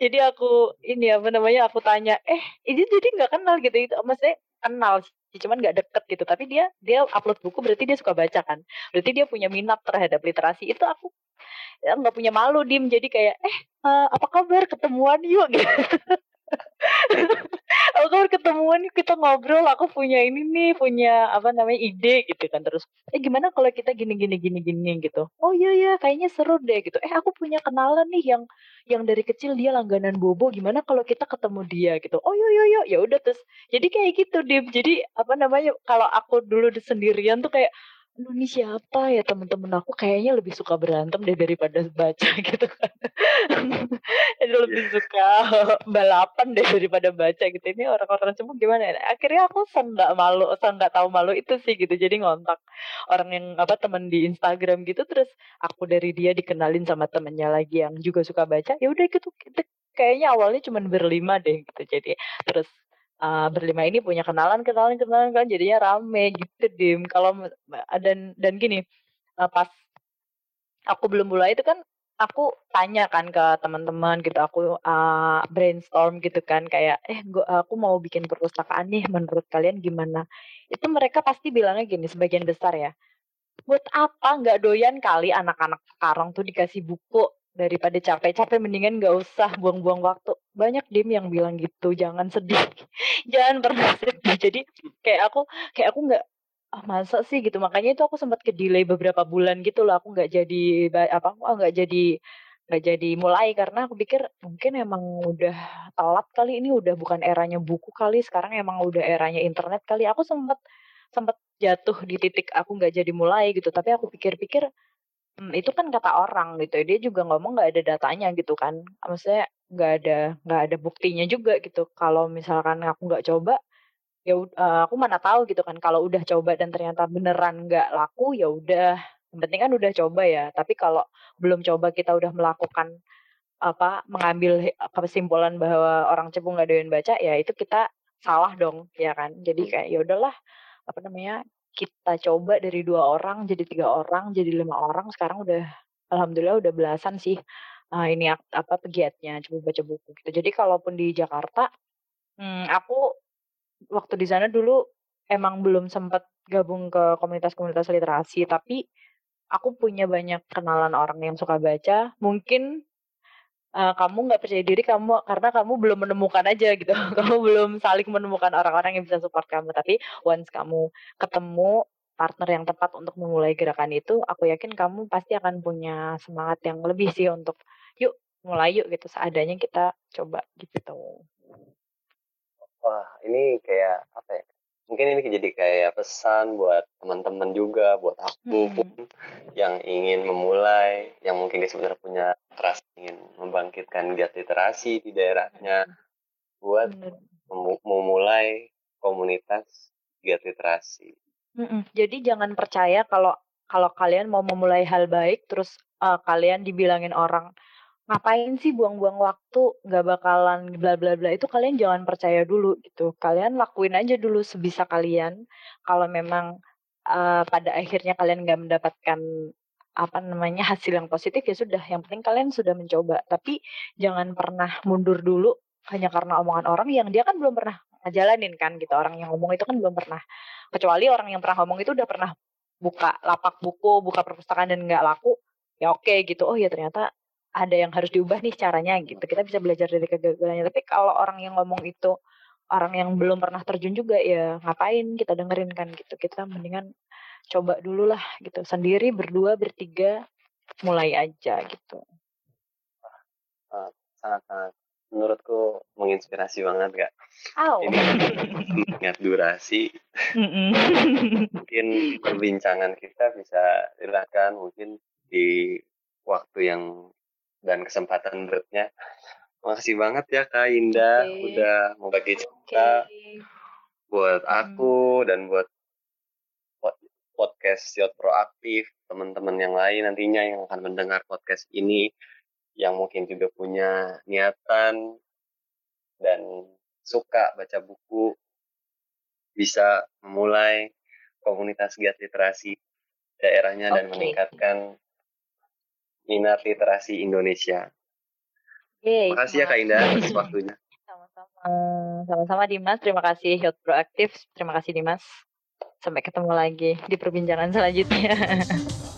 [0.01, 4.35] jadi aku ini apa namanya aku tanya, "Eh, ini jadi nggak kenal gitu itu." Maksudnya
[4.63, 4.93] kenal
[5.31, 6.23] sih, cuman nggak deket gitu.
[6.27, 8.59] Tapi dia dia upload buku berarti dia suka baca kan.
[8.93, 10.69] Berarti dia punya minat terhadap literasi.
[10.71, 11.11] Itu aku
[11.79, 13.57] ya nggak punya malu dim jadi kayak eh
[13.87, 15.63] uh, apa kabar ketemuan yuk gitu
[17.99, 22.63] apa kabar ketemuan kita ngobrol aku punya ini nih punya apa namanya ide gitu kan
[22.63, 25.03] terus eh gimana kalau kita gini gini gini gini?
[25.03, 25.27] gitu.
[25.43, 26.95] Oh iya iya kayaknya seru deh gitu.
[27.03, 28.43] Eh aku punya kenalan nih yang
[28.87, 31.93] yang dari kecil dia langganan bobo gimana kalau kita ketemu dia?
[31.99, 32.23] gitu.
[32.23, 32.81] Oh iya iya iya.
[32.95, 34.63] Ya udah terus jadi kayak gitu dim.
[34.71, 37.75] Jadi apa namanya kalau aku dulu sendirian tuh kayak
[38.35, 42.91] ini siapa ya temen-temen aku kayaknya lebih suka berantem deh daripada baca gitu kan.
[44.39, 44.91] Jadi lebih iya.
[44.91, 45.27] suka
[45.87, 47.63] balapan deh daripada baca gitu.
[47.63, 48.99] Ini orang-orang cuma gimana ya?
[49.13, 51.95] Akhirnya aku nggak malu, nggak tahu malu itu sih gitu.
[51.95, 52.59] Jadi ngontak
[53.07, 55.29] orang yang apa temen di Instagram gitu terus
[55.63, 58.75] aku dari dia dikenalin sama temennya lagi yang juga suka baca.
[58.83, 59.61] Ya udah gitu, gitu
[59.95, 61.81] kayaknya awalnya cuma berlima deh gitu.
[61.87, 62.67] Jadi terus
[63.21, 67.01] uh, berlima ini punya kenalan kenalan kenalan kan jadinya rame gitu dim.
[67.05, 67.47] Kalau
[68.03, 68.83] dan dan gini
[69.39, 69.69] uh, pas
[70.87, 71.79] aku belum mulai itu kan
[72.19, 77.79] aku tanya kan ke teman-teman gitu aku uh, brainstorm gitu kan kayak eh gua aku
[77.79, 80.27] mau bikin perpustakaan nih menurut kalian gimana?
[80.67, 82.91] Itu mereka pasti bilangnya gini sebagian besar ya
[83.69, 89.49] buat apa nggak doyan kali anak-anak sekarang tuh dikasih buku daripada capek-capek mendingan nggak usah
[89.59, 90.31] buang-buang waktu.
[90.55, 92.57] Banyak dim yang bilang gitu jangan sedih.
[93.33, 94.35] Jangan pernah sedih.
[94.39, 94.59] Jadi
[95.03, 95.39] kayak aku
[95.75, 96.23] kayak aku nggak
[96.75, 97.39] ah masa sih?
[97.43, 97.57] Gitu.
[97.59, 99.99] Makanya itu aku sempat ke delay beberapa bulan gitu loh.
[99.99, 100.63] Aku nggak jadi
[101.09, 102.03] apa aku nggak jadi
[102.69, 103.47] nggak jadi mulai.
[103.57, 105.55] Karena aku pikir mungkin emang udah
[105.97, 108.21] telat kali ini udah bukan eranya buku kali.
[108.23, 110.05] Sekarang emang udah eranya internet kali.
[110.07, 110.59] Aku sempat
[111.09, 113.69] sempat jatuh di titik aku nggak jadi mulai gitu.
[113.73, 114.69] Tapi aku pikir-pikir
[115.37, 118.73] Hmm, itu kan kata orang gitu, dia juga ngomong nggak ada datanya gitu kan,
[119.05, 121.85] maksudnya nggak ada nggak ada buktinya juga gitu.
[121.93, 123.53] Kalau misalkan aku nggak coba,
[124.27, 128.35] ya uh, aku mana tahu gitu kan, kalau udah coba dan ternyata beneran nggak laku,
[128.41, 128.97] ya udah,
[129.31, 130.45] yang penting kan udah coba ya.
[130.55, 131.03] Tapi kalau
[131.41, 132.87] belum coba kita udah melakukan,
[133.63, 137.91] apa, mengambil kesimpulan bahwa orang cepu nggak doyan baca, ya itu kita
[138.23, 139.31] salah dong, ya kan.
[139.47, 140.35] Jadi kayak ya udahlah,
[140.89, 145.63] apa namanya, kita coba dari dua orang jadi tiga orang jadi lima orang sekarang udah
[146.09, 147.37] alhamdulillah udah belasan sih
[147.93, 150.29] uh, ini apa pegiatnya coba baca buku gitu.
[150.41, 151.69] Jadi kalaupun di Jakarta
[152.37, 153.13] hmm, aku
[153.89, 154.85] waktu di sana dulu
[155.29, 158.85] emang belum sempat gabung ke komunitas-komunitas literasi tapi
[159.49, 162.13] aku punya banyak kenalan orang yang suka baca.
[162.21, 162.85] Mungkin
[163.73, 166.93] uh, kamu nggak percaya diri kamu karena kamu belum menemukan aja gitu.
[167.17, 169.69] Kamu belum saling menemukan orang-orang yang bisa support kamu.
[169.73, 170.89] Tapi once kamu
[171.21, 171.85] ketemu
[172.19, 176.83] partner yang tepat untuk memulai gerakan itu aku yakin kamu pasti akan punya semangat yang
[176.83, 177.55] lebih sih untuk
[177.95, 179.07] yuk mulai yuk gitu.
[179.07, 181.23] Seadanya kita coba gitu.
[182.83, 184.45] Wah ini kayak apa ya
[184.89, 188.73] mungkin ini jadi kayak pesan buat teman-teman juga buat aku hmm.
[188.73, 188.89] pun
[189.53, 192.27] yang ingin memulai yang mungkin dia sebenarnya punya
[192.57, 195.85] rasa ingin membangkitkan giat literasi di daerahnya
[196.57, 197.15] buat mem
[197.85, 199.93] memulai komunitas
[200.25, 201.13] giat literasi.
[201.53, 201.85] Hmm.
[201.93, 203.37] Jadi jangan percaya kalau
[203.69, 207.53] kalau kalian mau memulai hal baik terus uh, kalian dibilangin orang
[208.09, 209.61] ngapain sih buang-buang waktu?
[209.85, 211.29] Nggak bakalan bla bla bla.
[211.37, 213.13] Itu kalian jangan percaya dulu gitu.
[213.21, 215.45] Kalian lakuin aja dulu sebisa kalian.
[215.85, 216.57] Kalau memang
[217.05, 219.19] uh, pada akhirnya kalian nggak mendapatkan
[219.93, 221.81] apa namanya hasil yang positif ya sudah.
[221.85, 223.21] Yang penting kalian sudah mencoba.
[223.29, 223.61] Tapi
[224.01, 225.53] jangan pernah mundur dulu
[225.93, 227.77] hanya karena omongan orang yang dia kan belum pernah
[228.09, 228.93] ngejalanin kan gitu.
[228.97, 230.21] Orang yang ngomong itu kan belum pernah.
[230.73, 232.33] Kecuali orang yang pernah ngomong itu udah pernah
[232.81, 235.37] buka lapak buku buka perpustakaan dan nggak laku
[235.77, 236.49] ya oke okay, gitu.
[236.49, 237.13] Oh ya ternyata
[237.49, 239.21] ada yang harus diubah nih caranya gitu.
[239.21, 240.65] Kita bisa belajar dari kegagalannya.
[240.69, 242.13] Tapi kalau orang yang ngomong itu
[242.69, 246.93] orang yang belum pernah terjun juga ya ngapain kita dengerin kan gitu kita mendingan
[247.49, 250.21] coba dulu lah gitu sendiri berdua bertiga
[250.85, 251.97] mulai aja gitu
[254.21, 254.73] sangat-sangat
[255.09, 257.13] menurutku menginspirasi banget kak
[257.57, 257.81] oh.
[257.81, 257.97] ini
[259.01, 259.89] ingat durasi
[261.49, 261.85] mungkin
[262.21, 265.81] perbincangan kita bisa silakan mungkin di
[266.29, 266.81] waktu yang
[267.63, 268.91] dan kesempatan berikutnya
[269.59, 271.43] Makasih banget ya Kak Indah okay.
[271.51, 273.43] udah mau bagi cerita okay.
[274.07, 275.27] buat aku hmm.
[275.27, 275.67] dan buat
[277.39, 282.11] podcast Siot Proaktif, teman-teman yang lain nantinya yang akan mendengar podcast ini
[282.75, 285.15] yang mungkin juga punya niatan
[286.19, 286.41] dan
[287.03, 288.35] suka baca buku
[289.55, 290.91] bisa memulai
[291.39, 292.75] komunitas giat literasi
[293.39, 293.95] daerahnya okay.
[293.95, 294.77] dan meningkatkan
[296.29, 297.89] minat literasi Indonesia.
[299.01, 300.75] Terima kasih ya Kak Indah atas waktunya.
[301.03, 301.59] Sama-sama.
[302.29, 303.01] Sama-sama Dimas.
[303.01, 304.37] Terima kasih Health Proaktif.
[304.53, 305.25] Terima kasih Dimas.
[305.99, 308.37] Sampai ketemu lagi di perbincangan selanjutnya.